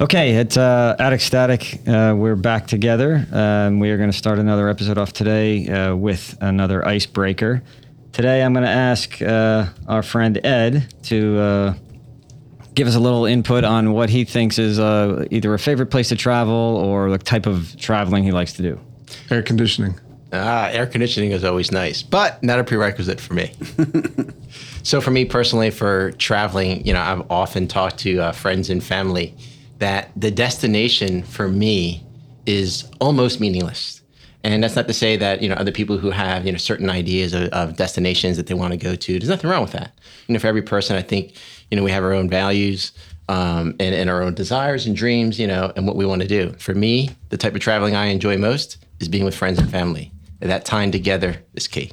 Okay, 0.00 0.30
it's 0.36 0.56
uh, 0.56 0.96
Attic 0.98 1.20
Static. 1.20 1.86
Uh, 1.86 2.14
we're 2.16 2.34
back 2.34 2.66
together. 2.66 3.26
Um, 3.30 3.80
we 3.80 3.90
are 3.90 3.98
going 3.98 4.10
to 4.10 4.16
start 4.16 4.38
another 4.38 4.70
episode 4.70 4.96
off 4.96 5.12
today 5.12 5.68
uh, 5.68 5.94
with 5.94 6.38
another 6.40 6.82
icebreaker. 6.88 7.62
Today, 8.12 8.42
I'm 8.42 8.54
going 8.54 8.64
to 8.64 8.70
ask 8.70 9.20
uh, 9.20 9.66
our 9.86 10.02
friend 10.02 10.40
Ed 10.42 10.94
to 11.02 11.38
uh, 11.38 11.74
give 12.72 12.88
us 12.88 12.94
a 12.94 12.98
little 12.98 13.26
input 13.26 13.62
on 13.62 13.92
what 13.92 14.08
he 14.08 14.24
thinks 14.24 14.58
is 14.58 14.78
uh, 14.78 15.26
either 15.30 15.52
a 15.52 15.58
favorite 15.58 15.90
place 15.90 16.08
to 16.08 16.16
travel 16.16 16.54
or 16.54 17.10
the 17.10 17.18
type 17.18 17.44
of 17.44 17.76
traveling 17.78 18.24
he 18.24 18.32
likes 18.32 18.54
to 18.54 18.62
do. 18.62 18.80
Air 19.30 19.42
conditioning. 19.42 20.00
Ah, 20.32 20.68
air 20.68 20.86
conditioning 20.86 21.32
is 21.32 21.44
always 21.44 21.70
nice, 21.70 22.02
but 22.02 22.42
not 22.42 22.58
a 22.58 22.64
prerequisite 22.64 23.20
for 23.20 23.34
me. 23.34 23.52
so, 24.82 25.02
for 25.02 25.10
me 25.10 25.26
personally, 25.26 25.68
for 25.68 26.12
traveling, 26.12 26.86
you 26.86 26.94
know, 26.94 27.02
I've 27.02 27.30
often 27.30 27.68
talked 27.68 27.98
to 27.98 28.18
uh, 28.18 28.32
friends 28.32 28.70
and 28.70 28.82
family 28.82 29.36
that 29.80 30.10
the 30.14 30.30
destination 30.30 31.22
for 31.22 31.48
me 31.48 32.06
is 32.46 32.88
almost 33.00 33.40
meaningless. 33.40 34.02
And 34.42 34.62
that's 34.62 34.76
not 34.76 34.86
to 34.86 34.94
say 34.94 35.16
that 35.16 35.42
you 35.42 35.48
know 35.48 35.54
other 35.56 35.72
people 35.72 35.98
who 35.98 36.10
have 36.10 36.46
you 36.46 36.52
know 36.52 36.58
certain 36.58 36.88
ideas 36.88 37.34
of, 37.34 37.48
of 37.50 37.76
destinations 37.76 38.38
that 38.38 38.46
they 38.46 38.54
want 38.54 38.72
to 38.72 38.78
go 38.78 38.94
to. 38.94 39.18
There's 39.18 39.28
nothing 39.28 39.50
wrong 39.50 39.62
with 39.62 39.72
that. 39.72 39.92
You 40.28 40.32
know, 40.32 40.38
for 40.38 40.46
every 40.46 40.62
person, 40.62 40.96
I 40.96 41.02
think 41.02 41.34
you 41.70 41.76
know 41.76 41.82
we 41.82 41.90
have 41.90 42.04
our 42.04 42.14
own 42.14 42.30
values 42.30 42.92
um, 43.28 43.74
and, 43.78 43.94
and 43.94 44.08
our 44.08 44.22
own 44.22 44.34
desires 44.34 44.86
and 44.86 44.96
dreams. 44.96 45.38
You 45.38 45.46
know, 45.46 45.72
and 45.76 45.86
what 45.86 45.96
we 45.96 46.06
want 46.06 46.22
to 46.22 46.28
do. 46.28 46.52
For 46.54 46.74
me, 46.74 47.10
the 47.28 47.36
type 47.36 47.54
of 47.54 47.60
traveling 47.60 47.94
I 47.94 48.06
enjoy 48.06 48.38
most 48.38 48.78
is 48.98 49.08
being 49.08 49.24
with 49.24 49.34
friends 49.34 49.58
and 49.58 49.70
family. 49.70 50.10
That 50.40 50.64
time 50.64 50.90
together 50.90 51.36
is 51.54 51.68
key. 51.68 51.92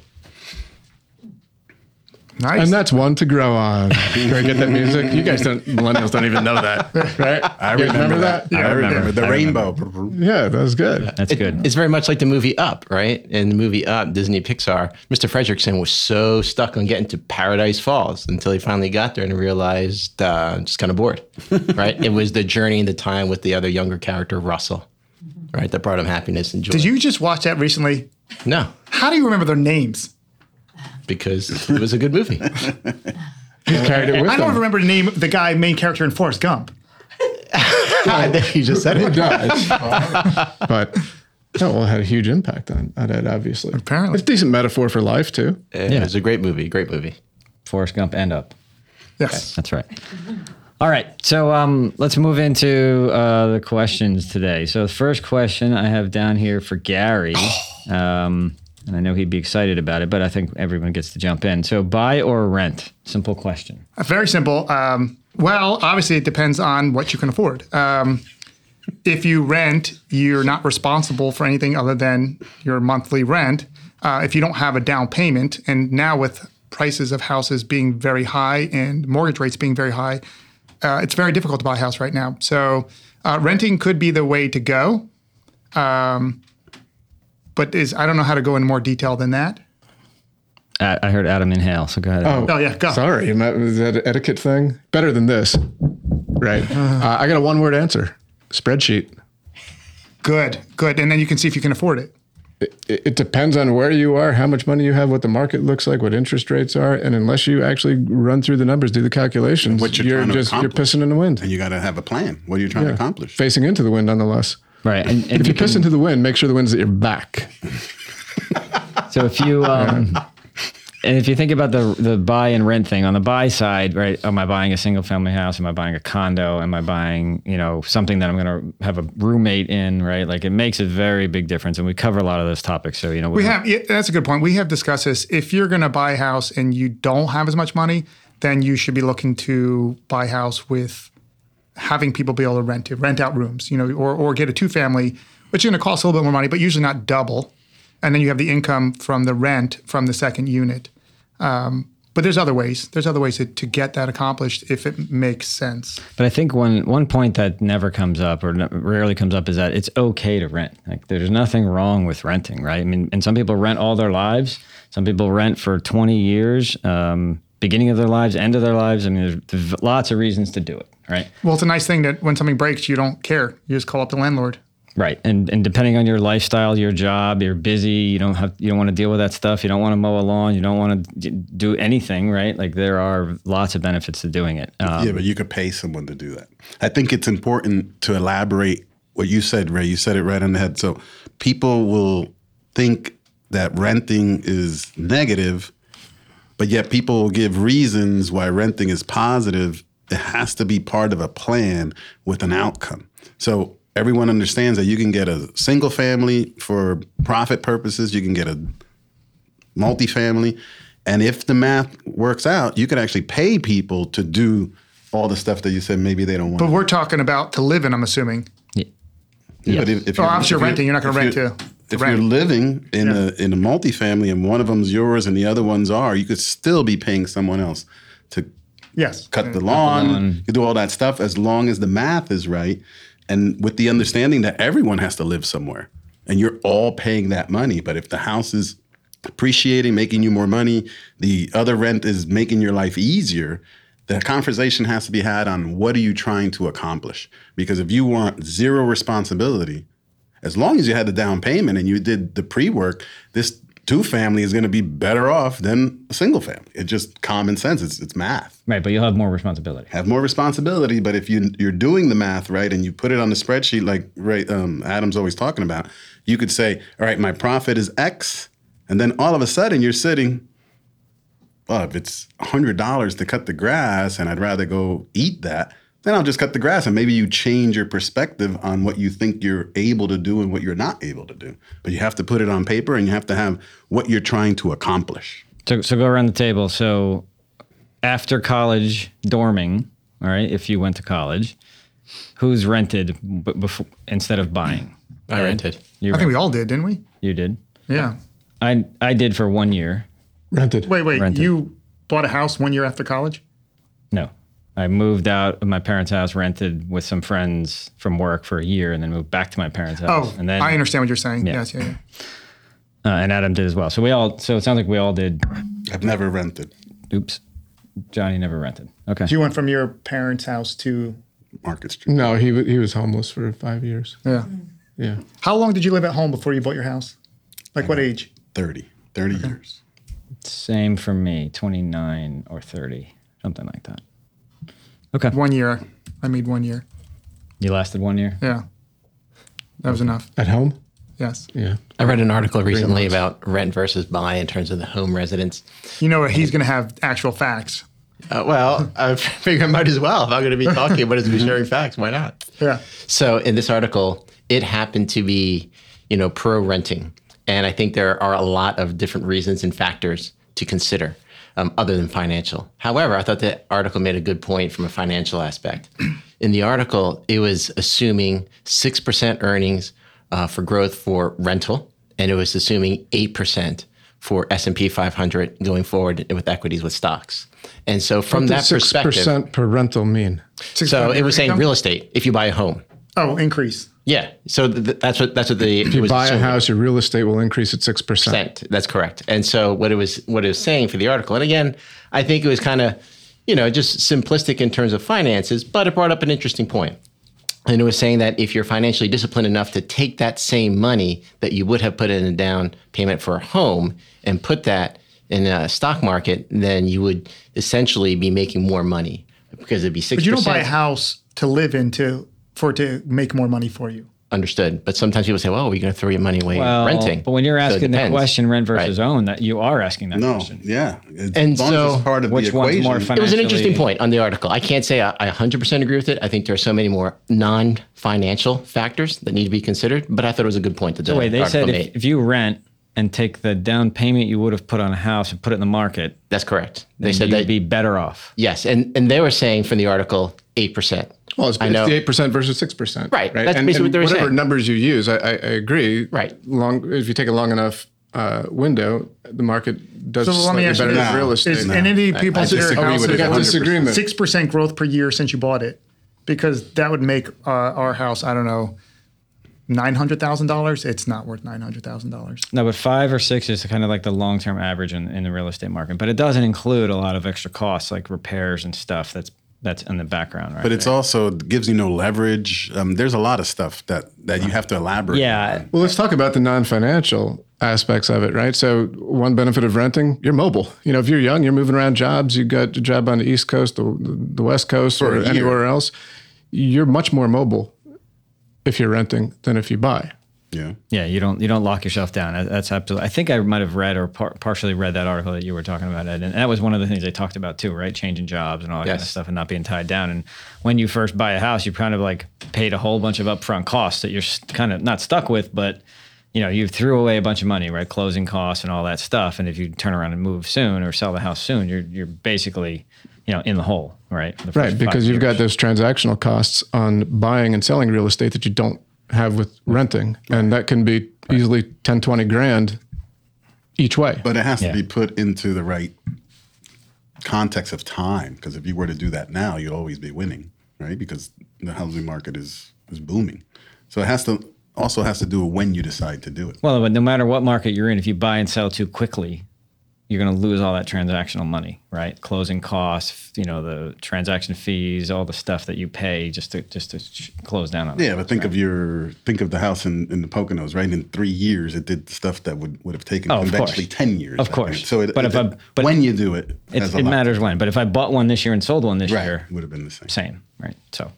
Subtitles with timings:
[2.40, 2.62] Nice.
[2.62, 3.90] And that's one to grow on.
[4.12, 5.12] Can I get that music?
[5.12, 7.42] You guys don't, millennials don't even know that, right?
[7.60, 8.50] I remember, remember that.
[8.50, 8.58] that?
[8.58, 9.72] Yeah, I remember the I rainbow.
[9.72, 10.24] Remember.
[10.24, 11.12] Yeah, that was good.
[11.16, 11.66] That's it, good.
[11.66, 13.24] It's very much like the movie Up, right?
[13.26, 15.28] In the movie Up, Disney Pixar, Mr.
[15.28, 19.36] Fredricksen was so stuck on getting to Paradise Falls until he finally got there and
[19.36, 21.22] realized uh, just kind of bored,
[21.74, 22.02] right?
[22.04, 24.88] it was the journey and the time with the other younger character, Russell,
[25.52, 25.70] right?
[25.70, 26.70] That brought him happiness and joy.
[26.70, 28.10] Did you just watch that recently?
[28.46, 28.72] No.
[28.90, 30.14] How do you remember their names?
[31.08, 32.36] Because it was a good movie.
[33.66, 34.54] He carried it with I don't him.
[34.56, 36.70] remember the name the guy, main character in Forrest Gump.
[38.54, 39.14] you just said Who it.
[39.14, 39.68] does?
[40.68, 40.96] but
[41.60, 43.72] no, well, it had a huge impact on, on Ed, obviously.
[43.74, 44.14] Apparently.
[44.14, 45.62] It's a decent metaphor for life, too.
[45.72, 46.68] It was a great movie.
[46.68, 47.14] Great movie.
[47.64, 48.54] Forrest Gump and Up.
[49.18, 49.54] Yes.
[49.56, 49.84] That's right.
[50.80, 54.64] All right, so um, let's move into uh, the questions today.
[54.64, 57.34] So the first question I have down here for Gary,
[57.90, 58.54] um,
[58.88, 61.44] and I know he'd be excited about it, but I think everyone gets to jump
[61.44, 61.62] in.
[61.62, 62.92] So buy or rent?
[63.04, 63.86] Simple question.
[63.96, 64.70] Uh, Very simple.
[64.70, 67.72] Um, well, obviously, it depends on what you can afford.
[67.72, 68.22] Um,
[69.04, 73.66] if you rent, you're not responsible for anything other than your monthly rent.
[74.02, 77.98] Uh, if you don't have a down payment, and now with prices of houses being
[77.98, 80.20] very high and mortgage rates being very high,
[80.82, 82.36] uh, it's very difficult to buy a house right now.
[82.40, 82.88] So
[83.24, 85.08] uh, renting could be the way to go.
[85.74, 86.40] Um,
[87.58, 89.58] but is I don't know how to go in more detail than that.
[90.80, 92.22] I heard Adam inhale, so go ahead.
[92.24, 92.92] Oh, Oh, yeah, go.
[92.92, 94.78] Sorry, am I- was that an etiquette thing?
[94.92, 95.58] Better than this.
[95.80, 96.62] Right.
[96.70, 98.14] Uh, I got a one word answer
[98.50, 99.10] spreadsheet.
[100.22, 102.14] Good, good, and then you can see if you can afford it.
[102.60, 105.62] It, it depends on where you are, how much money you have, what the market
[105.64, 109.00] looks like, what interest rates are, and unless you actually run through the numbers, do
[109.02, 111.68] the calculations, What you're trying to just you're pissing in the wind, And you got
[111.70, 112.40] to have a plan.
[112.46, 113.36] What are you trying to accomplish?
[113.36, 114.56] facing into the wind, nonetheless.
[114.84, 116.72] Right, and, and If you you piss can- into the wind, make sure the wind's
[116.72, 117.50] at your back.
[119.10, 120.14] So if you um,
[121.02, 123.94] and if you think about the the buy and rent thing on the buy side,
[123.94, 124.22] right?
[124.24, 125.58] Am I buying a single family house?
[125.58, 126.60] Am I buying a condo?
[126.60, 130.02] Am I buying you know something that I'm going to have a roommate in?
[130.02, 130.28] Right?
[130.28, 132.98] Like it makes a very big difference, and we cover a lot of those topics.
[132.98, 134.42] So you know We have yeah, that's a good point.
[134.42, 135.26] We have discussed this.
[135.30, 138.04] If you're going to buy a house and you don't have as much money,
[138.40, 141.10] then you should be looking to buy a house with
[141.78, 144.48] having people be able to rent it, rent out rooms, you know, or or get
[144.48, 145.16] a two family,
[145.50, 147.52] which is going to cost a little bit more money, but usually not double.
[148.02, 150.88] And then you have the income from the rent from the second unit.
[151.40, 152.88] Um, but there's other ways.
[152.88, 156.00] There's other ways to, to get that accomplished if it makes sense.
[156.16, 159.54] But I think one one point that never comes up or rarely comes up is
[159.54, 160.76] that it's okay to rent.
[160.88, 162.80] Like there's nothing wrong with renting, right?
[162.80, 164.58] I mean, and some people rent all their lives.
[164.90, 169.06] Some people rent for 20 years, um, beginning of their lives, end of their lives.
[169.06, 171.28] I mean, there's, there's lots of reasons to do it, right?
[171.42, 173.58] Well, it's a nice thing that when something breaks, you don't care.
[173.66, 174.58] You just call up the landlord.
[174.96, 177.90] Right, and and depending on your lifestyle, your job, you're busy.
[177.90, 179.62] You don't have you don't want to deal with that stuff.
[179.62, 180.56] You don't want to mow a lawn.
[180.56, 182.32] You don't want to do anything.
[182.32, 184.74] Right, like there are lots of benefits to doing it.
[184.80, 186.48] Um, yeah, but you could pay someone to do that.
[186.80, 189.84] I think it's important to elaborate what you said, Ray.
[189.84, 190.78] You said it right on the head.
[190.78, 191.00] So
[191.38, 192.34] people will
[192.74, 193.16] think
[193.50, 195.72] that renting is negative,
[196.56, 199.84] but yet people will give reasons why renting is positive.
[200.10, 201.92] It has to be part of a plan
[202.24, 203.08] with an outcome.
[203.38, 208.32] So everyone understands that you can get a single family for profit purposes, you can
[208.34, 208.58] get a
[209.76, 210.58] multifamily.
[211.06, 214.72] And if the math works out, you can actually pay people to do
[215.12, 216.58] all the stuff that you said maybe they don't want.
[216.58, 218.48] But we're talking about to live in, I'm assuming.
[219.64, 222.00] Yeah, but if, if Oh, obviously you're renting, you're not gonna rent to- to If
[222.00, 222.16] rent.
[222.18, 225.62] you're living in a in a multifamily and one of them's yours and the other
[225.62, 227.84] ones are, you could still be paying someone else
[228.30, 228.46] to
[228.98, 229.28] Yes.
[229.28, 232.82] cut the lawn, you do all that stuff as long as the math is right,
[233.28, 235.88] and with the understanding that everyone has to live somewhere,
[236.26, 237.80] and you're all paying that money.
[237.80, 238.76] But if the house is
[239.24, 243.62] appreciating, making you more money, the other rent is making your life easier,
[244.06, 247.30] the conversation has to be had on what are you trying to accomplish?
[247.54, 249.86] Because if you want zero responsibility,
[250.42, 254.04] as long as you had the down payment and you did the pre-work, this two
[254.04, 256.70] family is going to be better off than a single family.
[256.74, 257.80] It's just common sense.
[257.80, 258.62] It's it's math.
[258.66, 259.88] Right, but you'll have more responsibility.
[259.88, 263.18] Have more responsibility, but if you you're doing the math right and you put it
[263.18, 265.88] on the spreadsheet like right um, Adam's always talking about,
[266.26, 268.50] you could say, all right, my profit is X,
[268.90, 270.46] and then all of a sudden you're sitting.
[271.66, 275.74] Well, if it's hundred dollars to cut the grass, and I'd rather go eat that,
[276.08, 279.10] then I'll just cut the grass, and maybe you change your perspective on what you
[279.10, 281.54] think you're able to do and what you're not able to do.
[281.82, 284.20] But you have to put it on paper, and you have to have what you're
[284.20, 285.44] trying to accomplish.
[285.68, 286.70] So, so go around the table.
[286.70, 287.26] So,
[288.02, 289.86] after college dorming,
[290.22, 291.58] all right, if you went to college,
[292.36, 294.96] who's rented b- before instead of buying?
[295.28, 295.76] I rented.
[296.00, 297.02] You, I think we all did, didn't we?
[297.20, 297.58] you did.
[297.86, 298.16] Yeah.
[298.62, 300.06] I I did for one year.
[300.50, 300.86] Rented.
[300.86, 301.20] Wait, wait.
[301.20, 301.42] Rented.
[301.42, 301.76] You
[302.08, 303.42] bought a house one year after college?
[304.10, 304.30] No,
[304.78, 308.64] I moved out of my parents' house, rented with some friends from work for a
[308.64, 310.10] year, and then moved back to my parents' house.
[310.10, 311.46] Oh, and then I understand what you're saying.
[311.46, 311.54] Yeah.
[311.54, 311.94] Yes, yeah, yeah.
[313.04, 313.90] uh, and Adam did as well.
[313.90, 314.38] So we all.
[314.38, 315.42] So it sounds like we all did.
[315.92, 316.74] I've never rented
[317.12, 317.40] Oops,
[318.10, 318.90] Johnny never rented.
[319.08, 319.26] Okay.
[319.28, 321.14] You went from your parents' house to
[321.64, 322.14] Market Street.
[322.14, 324.16] No, he wa- he was homeless for five years.
[324.24, 324.44] yeah.
[324.96, 325.16] Yeah.
[325.40, 327.16] How long did you live at home before you bought your house?
[327.74, 328.32] Like what age?
[328.54, 328.84] 30,
[329.14, 329.82] 30 years.
[330.44, 334.00] Same for me, 29 or 30, something like that.
[335.14, 335.30] Okay.
[335.30, 335.80] One year.
[336.22, 336.84] I made one year.
[337.60, 338.38] You lasted one year?
[338.42, 338.62] Yeah.
[339.80, 340.30] That was enough.
[340.36, 340.78] At home?
[341.18, 341.48] Yes.
[341.54, 341.76] Yeah.
[341.98, 345.64] I read an article recently about rent versus buy in terms of the home residence.
[346.00, 347.84] You know, he's going to have actual facts.
[348.30, 350.24] Uh, well, I figure I might as well.
[350.24, 352.44] If I'm going to be talking about it, to be sharing facts, why not?
[352.60, 352.80] Yeah.
[353.06, 355.70] So in this article, it happened to be,
[356.08, 357.12] you know, pro renting,
[357.46, 361.16] and I think there are a lot of different reasons and factors to consider,
[361.58, 362.70] um, other than financial.
[362.78, 365.90] However, I thought the article made a good point from a financial aspect.
[366.40, 369.92] In the article, it was assuming six percent earnings
[370.30, 373.86] uh, for growth for rental, and it was assuming eight percent
[374.20, 377.46] for S and P 500 going forward with equities with stocks.
[377.86, 380.42] And so from that Six perspective, percent per rental mean?
[380.74, 382.84] so it was saying real estate if you buy a home.
[383.16, 383.88] Oh, increase.
[384.08, 384.30] Yeah.
[384.46, 386.96] So th- th- that's what that's what the If you buy a house, your real
[386.96, 388.54] estate will increase at six percent.
[388.54, 388.70] percent.
[388.70, 389.22] That's correct.
[389.28, 391.76] And so what it was what it was saying for the article, and again,
[392.10, 392.94] I think it was kind of,
[393.46, 396.96] you know, just simplistic in terms of finances, but it brought up an interesting point.
[397.66, 401.22] And it was saying that if you're financially disciplined enough to take that same money
[401.40, 403.94] that you would have put in a down payment for a home
[404.24, 409.26] and put that in a stock market, then you would essentially be making more money
[409.58, 410.22] because it'd be six.
[410.22, 412.26] But you don't buy a house to live in to,
[412.58, 414.06] for it to make more money for you.
[414.30, 414.84] Understood.
[414.84, 417.30] But sometimes people say, "Well, we're going to throw your money away Well, renting." but
[417.30, 418.12] when you're So asking the depends.
[418.14, 419.04] question rent versus Right.
[419.06, 420.60] own, that you are asking that No, question.
[420.62, 420.96] yeah.
[421.16, 422.82] As And so it's part of which the one's equation.
[423.08, 424.50] more It was an interesting point on the article.
[424.50, 426.18] I can't say I, I 100% agree with it.
[426.20, 430.06] I think there are so many more non-financial factors that need to be considered.
[430.08, 431.66] But I thought it was a good point to that the Wait, they article said
[431.68, 431.86] made.
[431.88, 432.58] if, if you rent
[432.96, 435.54] and take the down payment you would have put on a house and put it
[435.54, 436.86] in the market, That's correct.
[437.00, 438.32] They said you'd that be better off.
[438.36, 441.10] yes, and and they were saying from the article eight percent.
[441.38, 441.86] Well, it's, I it's know.
[441.86, 443.10] the eight percent versus six percent.
[443.12, 443.44] Right, Right.
[443.46, 444.34] that's and, basically and what they were whatever saying.
[444.34, 445.32] numbers you use, I, I, I
[445.62, 446.04] agree.
[446.10, 446.34] Right.
[446.46, 450.42] Long if you take a long enough uh, window, the market does So let me
[450.44, 451.06] slightly ask you better this.
[451.08, 451.56] than real estate.
[451.58, 453.38] Is any people I consider disagree a house with we it got 100%.
[453.38, 453.94] disagreement.
[453.94, 455.80] six percent growth per year since you bought it?
[456.26, 458.76] Because that would make uh, our house, I don't know,
[459.68, 460.84] nine hundred thousand dollars.
[460.84, 462.40] It's not worth nine hundred thousand dollars.
[462.52, 465.22] No, but five or six is kind of like the long term average in, in
[465.24, 465.98] the real estate market.
[465.98, 469.30] But it doesn't include a lot of extra costs like repairs and stuff that's
[469.62, 470.62] that's in the background, right?
[470.62, 472.70] But it's also gives you no leverage.
[472.74, 475.18] Um, there's a lot of stuff that that you have to elaborate.
[475.18, 475.64] yeah.
[475.72, 478.54] Well, let's talk about the non-financial aspects of it, right?
[478.54, 480.68] So, one benefit of renting, you're mobile.
[480.84, 482.36] You know, if you're young, you're moving around jobs.
[482.36, 485.64] You got a job on the East Coast, the, the West Coast, For or anywhere
[485.64, 485.90] else.
[486.50, 487.74] You're much more mobile
[488.64, 490.12] if you're renting than if you buy.
[490.50, 490.74] Yeah.
[490.88, 492.46] Yeah, you don't you don't lock yourself down.
[492.46, 493.04] That's absolutely.
[493.04, 495.62] I think I might have read or par- partially read that article that you were
[495.62, 497.94] talking about, Ed, and that was one of the things they talked about too, right?
[497.94, 500.08] Changing jobs and all that kind of stuff, and not being tied down.
[500.08, 500.24] And
[500.62, 503.26] when you first buy a house, you kind of like paid a whole bunch of
[503.26, 505.82] upfront costs that you're kind of not stuck with, but
[506.32, 507.88] you know you threw away a bunch of money, right?
[507.88, 509.38] Closing costs and all that stuff.
[509.38, 512.06] And if you turn around and move soon or sell the house soon, you're you're
[512.06, 512.86] basically
[513.26, 514.36] you know in the hole, right?
[514.38, 518.46] The Right, because you've got those transactional costs on buying and selling real estate that
[518.46, 520.16] you don't have with renting.
[520.30, 522.78] And that can be easily 10, 20 grand
[523.78, 524.20] each way.
[524.24, 524.72] But it has Yeah.
[524.72, 525.94] to be put into the right
[527.24, 528.34] context of time.
[528.34, 530.98] Because if you were to do that now, you'd always be winning, right?
[530.98, 533.42] Because the housing market is is booming.
[533.88, 534.42] So it has to
[534.74, 536.56] also has to do with when you decide to do it.
[536.62, 539.42] Well, but no matter what market you're in, if you buy and sell too quickly,
[540.10, 542.18] you're going to lose all that transactional money, right?
[542.22, 546.62] Closing costs, you know, the transaction fees, all the stuff that you pay just to
[546.62, 548.00] just to sh- close down on.
[548.00, 548.04] it.
[548.04, 550.90] Yeah, but think of your think of the house in, in the Poconos, right?
[550.90, 553.86] In three years, it did stuff that would, would have taken Oh, of course.
[553.88, 554.38] ten years.
[554.40, 554.86] Of course.
[554.88, 557.58] So, it, But if it- I- but- when you do it, It, it matters when.
[557.58, 559.70] But if I bought one this year and sold one this Right, year, would have
[559.70, 560.08] been the same.
[560.08, 560.76] same, right?
[560.92, 561.12] So,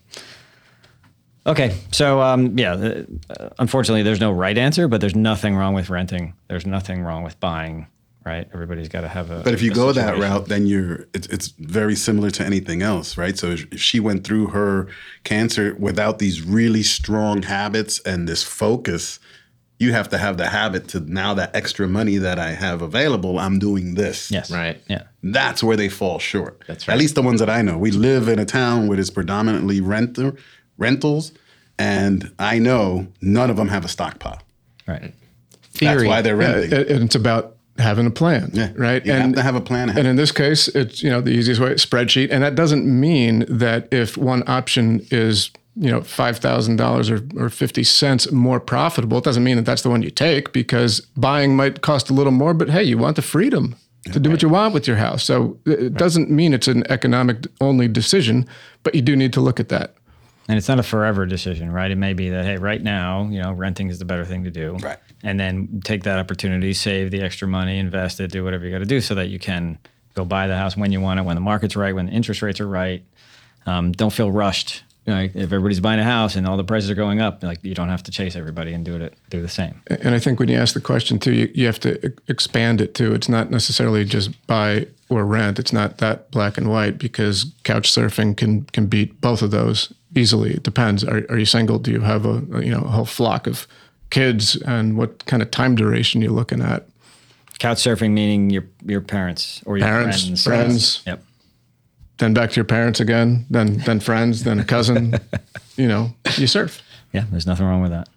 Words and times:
okay, 1.47 1.77
so 1.93 2.21
um, 2.21 2.59
yeah, 2.59 2.73
uh, 2.73 3.49
unfortunately, 3.59 4.03
there's 4.03 4.21
no 4.21 4.33
right 4.33 4.59
answer, 4.59 4.89
but 4.89 5.01
there's 5.01 5.15
nothing 5.15 5.55
wrong 5.57 5.75
with 5.75 5.91
renting. 5.91 6.35
There's 6.49 6.67
nothing 6.67 7.03
wrong 7.03 7.23
with 7.23 7.39
buying, 7.41 7.87
right? 8.25 8.49
Everybody's 8.53 8.89
got 8.89 9.01
to 9.03 9.09
have 9.09 9.31
a. 9.31 9.43
But 9.43 9.55
if 9.55 9.63
you 9.63 9.71
a 9.73 9.75
go 9.75 9.93
that 9.93 10.19
route, 10.19 10.47
then 10.49 10.67
you're 10.67 11.07
it's, 11.15 11.27
it's 11.29 11.49
very 11.59 11.95
similar 11.97 12.31
to 12.31 12.45
anything 12.45 12.83
else, 12.83 13.17
right? 13.17 13.37
So 13.39 13.51
if 13.51 13.81
she 13.81 14.01
went 14.01 14.25
through 14.25 14.49
her 14.49 14.89
cancer 15.25 15.75
without 15.79 16.19
these 16.19 16.43
really 16.43 16.83
strong 16.83 17.43
habits 17.43 17.99
and 18.01 18.29
this 18.29 18.43
focus, 18.43 19.19
you 19.79 19.93
have 19.93 20.09
to 20.11 20.19
have 20.19 20.37
the 20.37 20.49
habit 20.49 20.89
to 20.89 21.01
now 21.01 21.33
that 21.35 21.55
extra 21.57 21.89
money 21.89 22.19
that 22.19 22.39
I 22.39 22.51
have 22.53 22.83
available, 22.83 23.39
I'm 23.39 23.59
doing 23.59 23.95
this. 23.95 24.31
yes, 24.31 24.51
Right. 24.51 24.79
yeah, 24.89 25.05
That's 25.23 25.63
where 25.63 25.77
they 25.77 25.89
fall 25.89 26.19
short. 26.19 26.63
That's 26.67 26.87
right. 26.87 26.95
At 26.95 27.01
least 27.01 27.15
the 27.15 27.23
ones 27.23 27.41
that 27.41 27.49
I 27.49 27.63
know. 27.63 27.79
We 27.79 27.91
live 27.91 28.29
in 28.29 28.39
a 28.39 28.45
town 28.45 28.89
where 28.89 29.01
it's 29.01 29.09
predominantly 29.11 29.81
renter 29.81 30.35
rentals, 30.77 31.33
and 31.79 32.31
I 32.39 32.59
know 32.59 33.07
none 33.23 33.49
of 33.49 33.57
them 33.57 33.69
have 33.69 33.85
a 33.87 33.89
stockpile. 33.89 34.43
right. 34.87 35.15
Theory. 35.73 35.95
That's 35.95 36.09
why 36.09 36.21
they're 36.23 36.41
Yeah, 36.43 36.49
renting. 36.53 36.79
it- 36.81 36.91
and 36.91 37.05
it's 37.05 37.15
about 37.15 37.57
having 37.81 38.07
a 38.07 38.11
plan, 38.11 38.51
Yeah. 38.53 38.71
right? 38.77 39.05
You 39.05 39.13
have 39.13 39.35
to 39.35 39.43
have 39.43 39.55
a 39.57 39.61
plan 39.61 39.89
ahead. 39.89 39.99
And 40.01 40.09
in 40.09 40.17
this 40.17 40.33
case, 40.33 40.69
it's 40.69 41.03
you 41.03 41.11
know 41.11 41.21
the 41.21 41.31
easiest 41.33 41.61
way 41.61 41.75
spreadsheet, 41.75 42.29
and 42.31 42.43
that 42.43 42.55
doesn't 42.55 42.85
mean 42.87 43.45
that 43.49 43.89
if 43.93 44.17
one 44.17 44.43
option 44.47 45.07
is 45.11 45.51
you 45.77 45.91
know 45.91 46.03
five 46.03 46.39
thousand 46.39 46.77
dollars 46.77 47.11
or 47.11 47.21
or 47.37 47.49
fifty 47.51 47.83
cents 47.85 48.31
more 48.33 48.61
profitable, 48.61 49.19
it 49.19 49.25
doesn't 49.25 49.45
mean 49.45 49.57
that 49.57 49.65
that's 49.67 49.83
the 49.83 49.91
one 49.91 50.03
you 50.03 50.11
take 50.11 50.53
because 50.53 51.01
buying 51.17 51.57
might 51.57 51.81
cost 51.83 52.11
a 52.11 52.13
little 52.13 52.33
more. 52.33 52.55
But 52.55 52.71
hey, 52.71 52.83
you 52.85 52.99
want 52.99 53.17
the 53.17 53.23
freedom 53.23 53.77
to 54.13 54.19
do 54.19 54.31
what 54.31 54.43
you 54.43 54.49
want 54.49 54.73
with 54.75 54.87
your 54.89 54.97
house, 54.97 55.23
so 55.25 55.59
it 55.67 55.81
it 55.83 55.95
doesn't 55.95 56.31
mean 56.31 56.55
it's 56.55 56.69
an 56.69 56.85
economic 56.91 57.47
only 57.61 57.87
decision, 57.89 58.47
but 58.83 58.95
you 58.95 59.03
do 59.03 59.15
need 59.17 59.33
to 59.35 59.41
look 59.41 59.61
at 59.61 59.69
that. 59.69 59.95
And 60.49 60.59
it's 60.59 60.67
not 60.69 60.81
a 60.81 60.83
forever 60.83 61.27
decision, 61.27 61.71
right? 61.71 61.91
It 61.93 61.97
may 61.99 62.13
be 62.13 62.29
that 62.31 62.45
hey, 62.45 62.57
right 62.57 62.83
now, 62.83 63.29
you 63.31 63.41
know, 63.41 63.53
renting 63.53 63.89
is 63.89 63.99
the 64.01 64.05
better 64.05 64.25
thing 64.25 64.43
to 64.45 64.51
do, 64.51 64.77
Right. 64.83 64.99
And 65.23 65.39
then 65.39 65.83
take 65.85 66.05
that 66.05 66.19
opportunity, 66.19 66.73
save 66.73 67.11
the 67.11 67.21
extra 67.21 67.47
money, 67.47 67.79
invest 67.79 68.21
it, 68.21 68.31
do 68.31 68.43
whatever 68.43 68.65
you 68.65 68.71
got 68.71 68.79
to 68.79 68.87
do, 68.87 69.01
so 69.01 69.15
that 69.17 69.29
you 69.29 69.39
can 69.39 69.79
go 70.15 70.25
buy 70.25 70.47
the 70.47 70.57
house 70.57 70.77
when 70.77 70.93
you 70.93 71.01
want 71.01 71.21
it, 71.21 71.25
when 71.25 71.37
the 71.37 71.43
market's 71.43 71.77
right, 71.77 71.95
when 71.95 72.07
the 72.07 72.13
interest 72.13 72.43
rates 72.43 72.61
are 72.61 72.67
right. 72.67 73.05
Um, 73.67 73.93
don't 73.93 74.13
feel 74.13 74.31
rushed. 74.31 74.83
You 75.07 75.15
know, 75.15 75.21
if 75.23 75.37
everybody's 75.37 75.81
buying 75.81 75.99
a 75.99 76.05
house 76.05 76.37
and 76.37 76.47
all 76.47 76.57
the 76.57 76.65
prices 76.65 76.91
are 76.91 76.95
going 76.95 77.21
up, 77.21 77.43
like 77.43 77.65
you 77.65 77.75
don't 77.75 77.89
have 77.89 78.03
to 78.05 78.11
chase 78.11 78.37
everybody 78.37 78.73
and 78.73 78.85
do 78.85 78.97
it 78.97 79.15
do 79.31 79.41
the 79.41 79.49
same. 79.49 79.81
And 79.89 80.15
I 80.15 80.19
think 80.19 80.39
when 80.39 80.49
you 80.49 80.57
ask 80.57 80.75
the 80.75 80.81
question 80.81 81.19
too, 81.19 81.33
you, 81.33 81.51
you 81.55 81.67
have 81.67 81.81
to 81.81 82.13
expand 82.29 82.81
it 82.81 82.95
too. 82.95 83.15
It's 83.15 83.29
not 83.29 83.51
necessarily 83.51 84.05
just 84.05 84.47
buy 84.47 84.87
or 85.09 85.25
rent. 85.25 85.59
It's 85.59 85.73
not 85.73 85.99
that 85.99 86.31
black 86.31 86.59
and 86.59 86.71
white 86.71 86.99
because 86.99 87.47
couch 87.65 87.91
surfing 87.91 88.37
can 88.37 88.65
can 88.65 88.87
beat 88.87 89.21
both 89.21 89.43
of 89.43 89.51
those 89.51 89.93
easily. 90.15 90.53
It 90.53 90.63
depends. 90.63 91.03
Are, 91.03 91.25
are 91.31 91.39
you 91.39 91.47
single? 91.47 91.79
Do 91.79 91.91
you 91.91 92.01
have 92.01 92.27
a, 92.27 92.43
you 92.63 92.71
know 92.71 92.83
a 92.83 92.89
whole 92.89 93.07
flock 93.07 93.47
of 93.47 93.67
kids? 94.11 94.57
And 94.57 94.97
what 94.97 95.25
kind 95.27 95.43
of 95.43 95.51
time 95.51 95.75
duration 95.75 96.21
you're 96.23 96.33
looking 96.33 96.61
at? 96.63 96.87
Couch 97.59 97.79
surfing 97.79 98.11
meaning 98.13 98.51
your 98.51 98.65
your 98.85 99.01
parents 99.01 99.63
or 99.67 99.77
your 99.79 99.87
Parents, 99.87 100.23
friends. 100.25 100.45
friends. 100.45 101.03
Yep. 101.07 101.25
Then 102.19 102.35
back 102.35 102.51
to 102.51 102.57
your 102.57 102.65
parents 102.65 103.01
again. 103.01 103.47
Then 103.51 103.79
then 103.79 104.01
friends. 104.01 104.45
Then 104.45 104.59
a 104.61 104.65
cousin. 104.65 105.15
you 105.77 105.87
know, 105.89 106.11
you 106.37 106.47
surf. 106.47 106.83
Yeah, 107.13 107.25
there's 107.31 107.47
nothing 107.47 107.67
wrong 107.67 107.83
with 107.83 107.91
that. 107.91 108.09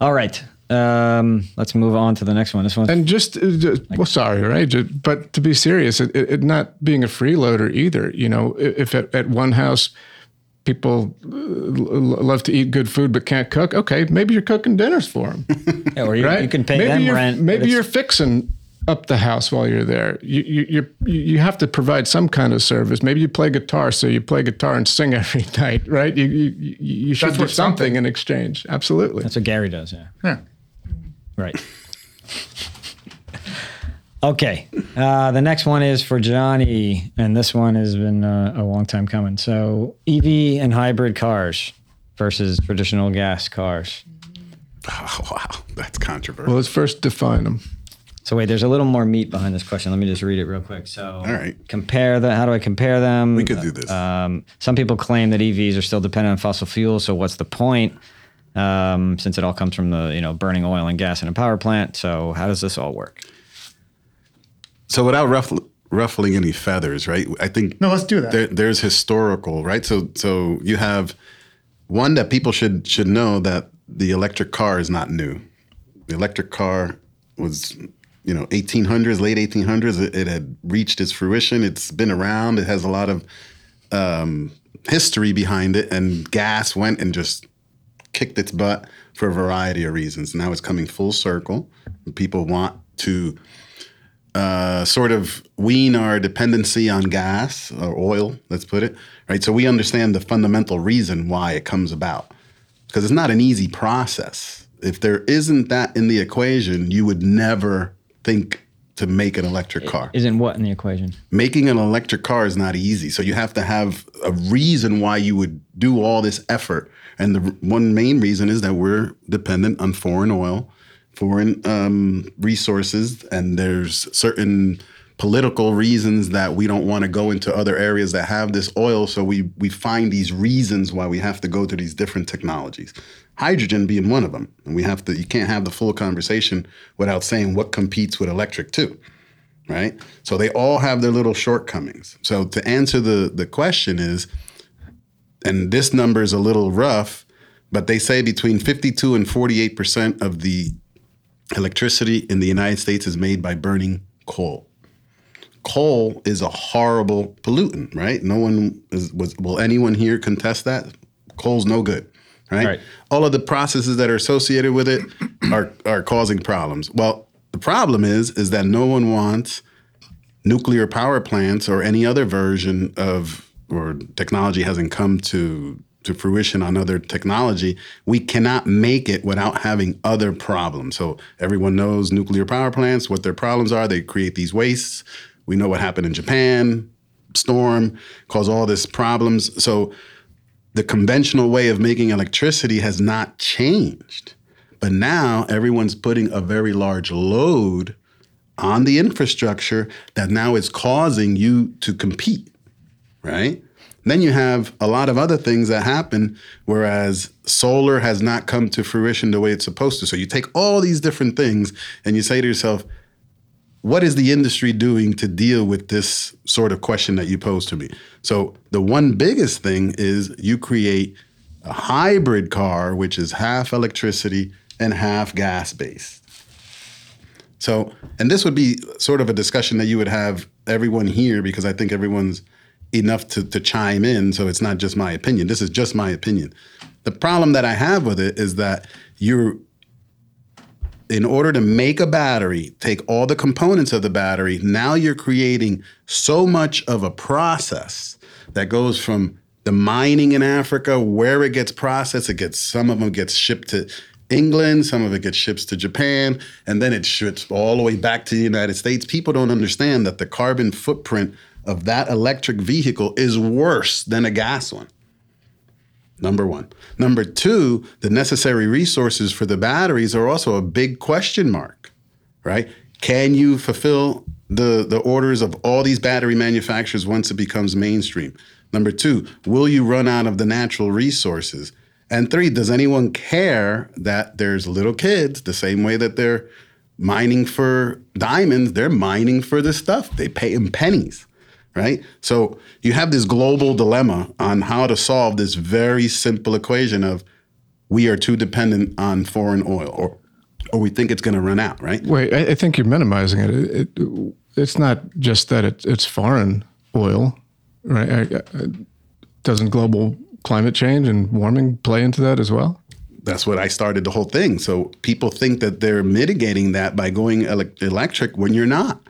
All 0.00 0.12
right. 0.12 0.42
Um, 0.70 1.44
let's 1.56 1.74
move 1.74 1.94
on 1.96 2.14
to 2.16 2.24
the 2.24 2.34
next 2.34 2.52
one. 2.52 2.62
This 2.64 2.76
one. 2.76 2.90
And 2.90 3.06
just, 3.06 3.36
uh, 3.38 3.50
just 3.56 3.82
well, 3.90 4.04
sorry, 4.06 4.42
right? 4.42 4.68
Ju- 4.68 4.84
But 5.02 5.32
to 5.32 5.40
be 5.40 5.54
serious, 5.54 5.98
it, 5.98 6.14
it, 6.14 6.30
it 6.30 6.42
not 6.42 6.82
being 6.84 7.02
a 7.02 7.06
freeloader 7.06 7.72
either. 7.72 8.10
You 8.10 8.28
know, 8.28 8.54
if 8.58 8.94
at, 8.94 9.14
at 9.14 9.28
one 9.30 9.52
house 9.52 9.88
people 10.72 11.14
uh, 11.24 11.36
l- 11.36 12.24
love 12.30 12.42
to 12.44 12.52
eat 12.52 12.70
good 12.70 12.88
food 12.88 13.10
but 13.12 13.24
can't 13.26 13.50
cook, 13.50 13.74
okay, 13.74 14.04
maybe 14.10 14.32
you're 14.34 14.42
cooking 14.52 14.76
dinners 14.76 15.08
for 15.08 15.26
them, 15.30 15.46
Yeah, 15.96 16.06
or 16.06 16.14
you, 16.16 16.26
right? 16.26 16.42
you 16.42 16.48
can 16.48 16.64
pay 16.64 16.78
maybe 16.78 16.88
them 16.92 17.02
you're, 17.02 17.14
rent. 17.14 17.40
Maybe 17.40 17.70
you're 17.70 17.82
fixing 18.00 18.52
up 18.86 19.06
the 19.06 19.16
house 19.18 19.52
while 19.52 19.66
you're 19.68 19.84
there. 19.84 20.18
You 20.22 20.42
you 20.54 20.66
you're, 20.74 20.88
you 21.06 21.38
have 21.38 21.56
to 21.58 21.66
provide 21.66 22.06
some 22.08 22.28
kind 22.28 22.52
of 22.52 22.62
service. 22.62 23.02
Maybe 23.02 23.20
you 23.20 23.28
play 23.28 23.50
guitar, 23.50 23.90
so 23.92 24.06
you 24.06 24.20
play 24.20 24.42
guitar 24.42 24.74
and 24.76 24.86
sing 24.88 25.12
every 25.22 25.44
night, 25.58 25.86
right? 25.88 26.16
You 26.16 26.24
you, 26.26 26.54
you- 26.58 26.76
you 27.08 27.14
should 27.14 27.30
That's 27.30 27.38
do 27.38 27.48
something 27.48 27.54
something- 27.54 27.96
in 27.96 28.06
exchange. 28.06 28.66
Absolutely. 28.68 29.22
That's 29.24 29.36
what 29.36 29.44
Gary 29.44 29.68
does. 29.68 29.92
Yeah. 29.92 30.06
Yeah. 30.24 30.38
Right. 31.36 31.56
okay. 34.22 34.68
Uh, 34.96 35.30
the 35.32 35.40
next 35.40 35.66
one 35.66 35.82
is 35.82 36.02
for 36.02 36.18
Johnny, 36.20 37.12
and 37.16 37.36
this 37.36 37.54
one 37.54 37.74
has 37.74 37.96
been 37.96 38.24
uh, 38.24 38.54
a 38.56 38.64
long 38.64 38.86
time 38.86 39.06
coming. 39.06 39.36
So, 39.36 39.96
EV 40.06 40.60
and 40.62 40.72
hybrid 40.72 41.16
cars 41.16 41.72
versus 42.16 42.58
traditional 42.64 43.10
gas 43.10 43.48
cars. 43.48 44.04
Oh, 44.90 45.18
wow, 45.30 45.62
that's 45.74 45.98
controversial. 45.98 46.48
well, 46.48 46.56
let's 46.56 46.68
first 46.68 47.00
define 47.00 47.44
them. 47.44 47.60
So 48.24 48.36
wait, 48.36 48.44
there's 48.44 48.62
a 48.62 48.68
little 48.68 48.84
more 48.84 49.06
meat 49.06 49.30
behind 49.30 49.54
this 49.54 49.62
question. 49.66 49.90
Let 49.90 49.98
me 49.98 50.06
just 50.06 50.20
read 50.20 50.38
it 50.38 50.44
real 50.44 50.60
quick. 50.60 50.86
So, 50.86 51.22
All 51.26 51.32
right. 51.32 51.56
compare 51.66 52.20
the. 52.20 52.34
How 52.34 52.44
do 52.44 52.52
I 52.52 52.58
compare 52.58 53.00
them? 53.00 53.36
We 53.36 53.44
could 53.44 53.62
do 53.62 53.70
this. 53.70 53.90
Um, 53.90 54.44
some 54.58 54.76
people 54.76 54.98
claim 54.98 55.30
that 55.30 55.40
EVs 55.40 55.78
are 55.78 55.82
still 55.82 56.02
dependent 56.02 56.32
on 56.32 56.36
fossil 56.36 56.66
fuels. 56.66 57.04
So 57.06 57.14
what's 57.14 57.36
the 57.36 57.46
point? 57.46 57.94
Um, 58.54 59.18
since 59.18 59.38
it 59.38 59.44
all 59.44 59.54
comes 59.54 59.74
from 59.74 59.88
the 59.88 60.12
you 60.14 60.20
know 60.20 60.34
burning 60.34 60.62
oil 60.64 60.88
and 60.88 60.98
gas 60.98 61.22
in 61.22 61.28
a 61.28 61.32
power 61.32 61.56
plant. 61.56 61.96
So 61.96 62.34
how 62.34 62.48
does 62.48 62.60
this 62.60 62.76
all 62.76 62.92
work? 62.92 63.22
So 64.88 65.04
without 65.04 65.26
ruff, 65.26 65.52
ruffling 65.90 66.34
any 66.34 66.52
feathers, 66.52 67.06
right? 67.06 67.26
I 67.40 67.48
think 67.48 67.80
No, 67.80 67.90
let's 67.90 68.04
do 68.04 68.20
that. 68.20 68.32
There, 68.32 68.46
there's 68.46 68.80
historical, 68.80 69.64
right? 69.64 69.84
So 69.84 70.08
so 70.14 70.58
you 70.62 70.76
have 70.76 71.14
one 71.86 72.14
that 72.14 72.30
people 72.30 72.52
should 72.52 72.86
should 72.86 73.06
know 73.06 73.40
that 73.40 73.70
the 73.88 74.10
electric 74.10 74.52
car 74.52 74.78
is 74.78 74.90
not 74.90 75.10
new. 75.10 75.40
The 76.06 76.14
electric 76.14 76.50
car 76.50 76.98
was 77.36 77.76
you 78.24 78.34
know 78.34 78.46
1800s, 78.46 79.20
late 79.20 79.38
1800s. 79.38 80.00
It, 80.00 80.14
it 80.14 80.26
had 80.26 80.56
reached 80.64 81.00
its 81.00 81.12
fruition. 81.12 81.62
It's 81.62 81.90
been 81.90 82.10
around. 82.10 82.58
It 82.58 82.66
has 82.66 82.84
a 82.84 82.88
lot 82.88 83.08
of 83.08 83.24
um, 83.92 84.52
history 84.88 85.32
behind 85.32 85.76
it, 85.76 85.92
and 85.92 86.30
gas 86.30 86.76
went 86.76 87.00
and 87.00 87.14
just 87.14 87.46
kicked 88.12 88.38
its 88.38 88.50
butt 88.50 88.88
for 89.14 89.28
a 89.28 89.32
variety 89.32 89.84
of 89.84 89.92
reasons. 89.92 90.34
Now 90.34 90.50
it's 90.52 90.60
coming 90.60 90.86
full 90.86 91.12
circle. 91.12 91.68
People 92.14 92.46
want 92.46 92.78
to 92.98 93.36
uh, 94.34 94.84
sort 94.84 95.12
of 95.12 95.42
wean 95.56 95.96
our 95.96 96.20
dependency 96.20 96.88
on 96.88 97.04
gas 97.04 97.72
or 97.72 97.98
oil, 97.98 98.38
let's 98.50 98.64
put 98.64 98.82
it, 98.82 98.94
right? 99.28 99.42
So 99.42 99.52
we 99.52 99.66
understand 99.66 100.14
the 100.14 100.20
fundamental 100.20 100.78
reason 100.78 101.28
why 101.28 101.52
it 101.52 101.64
comes 101.64 101.92
about 101.92 102.32
because 102.86 103.04
it's 103.04 103.12
not 103.12 103.30
an 103.30 103.40
easy 103.40 103.68
process. 103.68 104.66
If 104.82 105.00
there 105.00 105.24
isn't 105.24 105.68
that 105.68 105.96
in 105.96 106.08
the 106.08 106.18
equation, 106.18 106.90
you 106.90 107.04
would 107.04 107.22
never 107.22 107.94
think 108.24 108.64
to 108.96 109.06
make 109.06 109.36
an 109.36 109.44
electric 109.44 109.86
car. 109.86 110.10
Isn't 110.12 110.38
what 110.38 110.56
in 110.56 110.64
the 110.64 110.72
equation? 110.72 111.14
Making 111.30 111.68
an 111.68 111.78
electric 111.78 112.24
car 112.24 112.46
is 112.46 112.56
not 112.56 112.74
easy. 112.74 113.10
So 113.10 113.22
you 113.22 113.32
have 113.34 113.54
to 113.54 113.62
have 113.62 114.08
a 114.24 114.32
reason 114.32 114.98
why 115.00 115.18
you 115.18 115.36
would 115.36 115.60
do 115.78 116.02
all 116.02 116.20
this 116.20 116.44
effort. 116.48 116.90
And 117.16 117.34
the 117.36 117.40
one 117.60 117.94
main 117.94 118.20
reason 118.20 118.48
is 118.48 118.60
that 118.62 118.74
we're 118.74 119.14
dependent 119.28 119.80
on 119.80 119.92
foreign 119.92 120.32
oil, 120.32 120.68
foreign 121.18 121.60
um, 121.66 122.28
resources, 122.38 123.24
and 123.24 123.58
there's 123.58 124.08
certain 124.16 124.80
political 125.16 125.74
reasons 125.74 126.28
that 126.28 126.54
we 126.54 126.68
don't 126.68 126.86
want 126.86 127.02
to 127.02 127.08
go 127.08 127.32
into 127.32 127.54
other 127.54 127.76
areas 127.76 128.12
that 128.12 128.24
have 128.28 128.52
this 128.52 128.70
oil. 128.76 129.08
So 129.08 129.24
we 129.24 129.42
we 129.58 129.68
find 129.68 130.12
these 130.12 130.32
reasons 130.32 130.92
why 130.92 131.08
we 131.08 131.18
have 131.18 131.40
to 131.40 131.48
go 131.48 131.66
to 131.66 131.74
these 131.74 131.92
different 131.92 132.28
technologies. 132.28 132.94
Hydrogen 133.36 133.86
being 133.86 134.08
one 134.08 134.22
of 134.22 134.30
them, 134.30 134.52
and 134.64 134.76
we 134.76 134.84
have 134.84 135.04
to. 135.06 135.12
You 135.16 135.26
can't 135.26 135.50
have 135.50 135.64
the 135.64 135.72
full 135.72 135.92
conversation 135.92 136.66
without 136.98 137.24
saying 137.24 137.54
what 137.54 137.72
competes 137.72 138.20
with 138.20 138.28
electric 138.28 138.70
too 138.70 138.98
right? 139.68 140.00
So 140.22 140.38
they 140.38 140.48
all 140.52 140.78
have 140.78 141.02
their 141.02 141.10
little 141.10 141.34
shortcomings. 141.34 142.18
So 142.22 142.46
to 142.46 142.66
answer 142.66 143.00
the 143.00 143.30
the 143.32 143.44
question 143.44 143.98
is, 143.98 144.26
and 145.44 145.70
this 145.70 145.92
number 145.92 146.22
is 146.22 146.32
a 146.32 146.38
little 146.38 146.72
rough, 146.72 147.26
but 147.70 147.86
they 147.86 147.98
say 147.98 148.22
between 148.22 148.58
52 148.58 149.14
and 149.14 149.28
48 149.28 149.76
percent 149.76 150.22
of 150.22 150.40
the 150.40 150.72
electricity 151.56 152.18
in 152.30 152.40
the 152.40 152.46
United 152.46 152.78
States 152.78 153.06
is 153.06 153.16
made 153.16 153.42
by 153.42 153.54
burning 153.54 154.02
coal. 154.26 154.66
Coal 155.64 156.22
is 156.24 156.40
a 156.40 156.48
horrible 156.48 157.36
pollutant, 157.42 157.94
right? 157.94 158.22
No 158.22 158.36
one 158.36 158.82
is 158.90 159.12
was 159.12 159.36
will 159.38 159.58
anyone 159.58 159.94
here 159.94 160.18
contest 160.18 160.64
that? 160.64 160.86
Coal's 161.36 161.66
no 161.66 161.82
good, 161.82 162.10
right? 162.50 162.66
Right. 162.66 162.80
All 163.10 163.24
of 163.24 163.32
the 163.32 163.38
processes 163.38 163.96
that 163.96 164.08
are 164.10 164.16
associated 164.16 164.72
with 164.72 164.88
it 164.88 165.02
are 165.52 165.72
are 165.84 166.02
causing 166.02 166.38
problems. 166.38 166.90
Well, 166.92 167.28
the 167.52 167.58
problem 167.58 168.04
is 168.04 168.30
is 168.30 168.50
that 168.50 168.66
no 168.66 168.86
one 168.86 169.12
wants 169.12 169.62
nuclear 170.44 170.86
power 170.86 171.20
plants 171.20 171.68
or 171.68 171.82
any 171.82 172.06
other 172.06 172.24
version 172.24 172.94
of 172.96 173.52
or 173.70 173.94
technology 174.16 174.62
hasn't 174.62 174.90
come 174.90 175.18
to 175.18 175.82
to 176.04 176.14
fruition 176.14 176.62
on 176.62 176.76
other 176.76 176.98
technology, 176.98 177.76
we 178.06 178.20
cannot 178.20 178.66
make 178.66 179.08
it 179.08 179.24
without 179.24 179.58
having 179.62 179.98
other 180.04 180.32
problems. 180.32 180.96
So 180.96 181.18
everyone 181.40 181.76
knows 181.76 182.12
nuclear 182.12 182.44
power 182.44 182.70
plants, 182.70 183.10
what 183.10 183.22
their 183.22 183.34
problems 183.34 183.72
are. 183.72 183.88
They 183.88 184.00
create 184.00 184.34
these 184.34 184.54
wastes. 184.54 185.04
We 185.46 185.56
know 185.56 185.68
what 185.68 185.80
happened 185.80 186.06
in 186.06 186.14
Japan, 186.14 186.90
storm, 187.34 187.98
cause 188.28 188.48
all 188.48 188.66
this 188.66 188.86
problems. 188.86 189.62
So 189.62 189.92
the 190.74 190.84
conventional 190.84 191.50
way 191.50 191.68
of 191.68 191.80
making 191.80 192.10
electricity 192.10 192.78
has 192.80 193.00
not 193.00 193.38
changed. 193.38 194.34
But 194.80 194.92
now 194.92 195.44
everyone's 195.48 195.94
putting 195.94 196.30
a 196.30 196.40
very 196.40 196.72
large 196.72 197.10
load 197.10 197.96
on 198.58 198.84
the 198.84 198.98
infrastructure 198.98 199.88
that 200.14 200.30
now 200.30 200.54
is 200.54 200.68
causing 200.68 201.36
you 201.36 201.74
to 201.80 201.94
compete, 201.94 202.48
right? 203.22 203.62
Then 204.10 204.22
you 204.22 204.32
have 204.32 204.74
a 204.80 204.86
lot 204.86 205.08
of 205.08 205.18
other 205.18 205.36
things 205.36 205.68
that 205.68 205.82
happen, 205.82 206.38
whereas 206.64 207.30
solar 207.44 208.00
has 208.00 208.22
not 208.22 208.46
come 208.46 208.68
to 208.70 208.84
fruition 208.84 209.30
the 209.30 209.40
way 209.40 209.52
it's 209.52 209.64
supposed 209.64 210.00
to. 210.00 210.06
So 210.06 210.16
you 210.16 210.26
take 210.26 210.46
all 210.54 210.80
these 210.80 211.00
different 211.00 211.36
things 211.36 211.72
and 212.04 212.16
you 212.16 212.22
say 212.22 212.40
to 212.40 212.46
yourself, 212.46 212.84
what 213.82 214.02
is 214.02 214.16
the 214.16 214.32
industry 214.32 214.72
doing 214.72 215.14
to 215.14 215.28
deal 215.28 215.64
with 215.64 215.88
this 215.88 216.34
sort 216.44 216.72
of 216.72 216.80
question 216.80 217.16
that 217.16 217.26
you 217.26 217.38
pose 217.38 217.64
to 217.66 217.76
me? 217.76 217.88
So 218.22 218.54
the 218.70 218.80
one 218.80 219.12
biggest 219.12 219.62
thing 219.62 219.94
is 219.98 220.34
you 220.38 220.58
create 220.58 221.16
a 221.62 221.72
hybrid 221.72 222.50
car, 222.50 222.94
which 222.94 223.18
is 223.18 223.32
half 223.32 223.72
electricity 223.72 224.52
and 224.80 224.94
half 224.94 225.34
gas 225.34 225.72
based. 225.72 226.24
So, 227.60 227.92
and 228.18 228.30
this 228.30 228.44
would 228.44 228.54
be 228.54 228.78
sort 228.98 229.20
of 229.20 229.28
a 229.28 229.32
discussion 229.32 229.78
that 229.78 229.86
you 229.86 229.98
would 229.98 230.08
have 230.08 230.48
everyone 230.66 231.06
here 231.06 231.42
because 231.42 231.64
I 231.64 231.72
think 231.72 231.92
everyone's 231.92 232.42
enough 232.92 233.28
to, 233.28 233.44
to 233.44 233.60
chime 233.60 234.04
in. 234.04 234.32
So 234.32 234.48
it's 234.48 234.62
not 234.62 234.78
just 234.78 234.96
my 234.96 235.12
opinion. 235.12 235.46
This 235.46 235.60
is 235.60 235.70
just 235.70 235.94
my 235.94 236.10
opinion. 236.10 236.52
The 237.04 237.12
problem 237.12 237.52
that 237.52 237.64
I 237.64 237.74
have 237.74 238.06
with 238.06 238.20
it 238.20 238.38
is 238.38 238.56
that 238.56 238.86
you're, 239.18 239.56
in 241.10 241.24
order 241.24 241.52
to 241.52 241.60
make 241.60 242.00
a 242.00 242.06
battery, 242.06 242.74
take 242.80 243.00
all 243.08 243.26
the 243.26 243.36
components 243.36 243.92
of 243.92 244.02
the 244.02 244.10
battery, 244.10 244.58
now 244.62 244.94
you're 244.94 245.14
creating 245.14 245.82
so 246.06 246.46
much 246.46 246.84
of 246.86 247.02
a 247.02 247.10
process 247.10 248.18
that 248.52 248.66
goes 248.66 249.02
from 249.02 249.38
the 249.64 249.72
mining 249.72 250.32
in 250.32 250.42
Africa, 250.42 250.98
where 250.98 251.42
it 251.42 251.52
gets 251.52 251.72
processed, 251.72 252.30
it 252.30 252.34
gets 252.34 252.58
some 252.58 252.88
of 252.88 253.00
them 253.00 253.10
gets 253.10 253.34
shipped 253.34 253.68
to 253.68 253.86
England, 254.30 254.86
some 254.86 255.02
of 255.02 255.12
it 255.14 255.22
gets 255.22 255.36
shipped 255.36 255.68
to 255.68 255.76
Japan, 255.76 256.38
and 256.66 256.82
then 256.82 256.92
it 256.92 257.04
ships 257.04 257.46
all 257.50 257.76
the 257.76 257.82
way 257.82 257.96
back 257.96 258.24
to 258.26 258.34
the 258.34 258.42
United 258.42 258.74
States. 258.74 259.06
People 259.06 259.32
don't 259.32 259.50
understand 259.50 260.06
that 260.06 260.18
the 260.18 260.26
carbon 260.26 260.72
footprint 260.72 261.34
of 261.68 261.84
that 261.84 262.08
electric 262.08 262.56
vehicle 262.56 263.12
is 263.16 263.38
worse 263.38 264.02
than 264.02 264.24
a 264.24 264.30
gas 264.30 264.72
one. 264.72 264.88
Number 266.18 266.46
one. 266.46 266.72
Number 266.96 267.24
two, 267.24 267.84
the 268.00 268.10
necessary 268.10 268.66
resources 268.66 269.32
for 269.32 269.44
the 269.44 269.58
batteries 269.58 270.16
are 270.16 270.26
also 270.26 270.56
a 270.56 270.62
big 270.62 270.98
question 270.98 271.50
mark, 271.50 271.92
right? 272.42 272.68
Can 273.02 273.34
you 273.34 273.58
fulfill 273.58 274.24
the, 274.48 274.84
the 274.88 274.98
orders 275.00 275.42
of 275.42 275.54
all 275.62 275.82
these 275.82 276.00
battery 276.00 276.34
manufacturers 276.34 277.06
once 277.06 277.30
it 277.30 277.34
becomes 277.34 277.76
mainstream? 277.76 278.34
Number 278.72 278.90
two, 278.90 279.26
will 279.46 279.68
you 279.68 279.84
run 279.84 280.08
out 280.08 280.26
of 280.26 280.38
the 280.38 280.46
natural 280.46 280.90
resources? 280.90 281.70
And 282.10 282.30
three, 282.30 282.48
does 282.48 282.70
anyone 282.70 283.12
care 283.12 283.90
that 283.96 284.38
there's 284.38 284.66
little 284.66 284.94
kids 284.94 285.42
the 285.42 285.52
same 285.52 285.84
way 285.84 285.98
that 285.98 286.16
they're 286.16 286.48
mining 286.96 287.44
for 287.44 288.02
diamonds, 288.14 288.72
they're 288.72 288.90
mining 288.90 289.42
for 289.42 289.62
this 289.62 289.76
stuff. 289.76 290.10
They 290.16 290.28
pay 290.28 290.54
in 290.54 290.72
pennies 290.72 291.26
right? 291.74 292.02
So 292.20 292.58
you 292.82 292.92
have 292.92 293.10
this 293.10 293.24
global 293.24 293.74
dilemma 293.74 294.32
on 294.38 294.62
how 294.62 294.86
to 294.86 294.96
solve 294.96 295.36
this 295.36 295.54
very 295.54 296.08
simple 296.08 296.54
equation 296.54 297.04
of 297.04 297.24
we 297.88 298.08
are 298.08 298.16
too 298.16 298.36
dependent 298.36 298.98
on 298.98 299.24
foreign 299.24 299.62
oil 299.66 299.90
or 299.92 300.18
or 300.72 300.80
we 300.80 300.90
think 300.90 301.10
it's 301.10 301.22
going 301.22 301.34
to 301.34 301.40
run 301.40 301.58
out, 301.58 301.82
right? 301.82 302.04
Wait, 302.04 302.34
I, 302.34 302.50
I 302.50 302.54
think 302.54 302.76
you're 302.76 302.86
minimizing 302.86 303.40
it. 303.40 303.50
it, 303.50 303.88
it 303.96 304.34
it's 304.56 304.78
not 304.78 305.02
just 305.18 305.48
that 305.48 305.64
it, 305.64 305.84
it's 305.86 306.04
foreign 306.04 306.62
oil, 306.94 307.38
right? 307.84 308.10
I, 308.10 308.36
I, 308.36 308.66
doesn't 309.44 309.70
global 309.70 310.16
climate 310.42 310.74
change 310.74 311.08
and 311.08 311.30
warming 311.32 311.76
play 311.78 312.02
into 312.02 312.20
that 312.20 312.38
as 312.40 312.50
well? 312.50 312.80
That's 313.22 313.46
what 313.46 313.58
I 313.58 313.68
started 313.68 314.04
the 314.04 314.10
whole 314.10 314.24
thing. 314.24 314.58
So 314.58 314.90
people 315.02 315.30
think 315.30 315.60
that 315.60 315.80
they're 315.80 316.02
mitigating 316.02 316.72
that 316.72 316.96
by 316.96 317.10
going 317.10 317.46
ele- 317.46 317.70
electric 317.80 318.36
when 318.36 318.54
you're 318.54 318.66
not. 318.66 319.00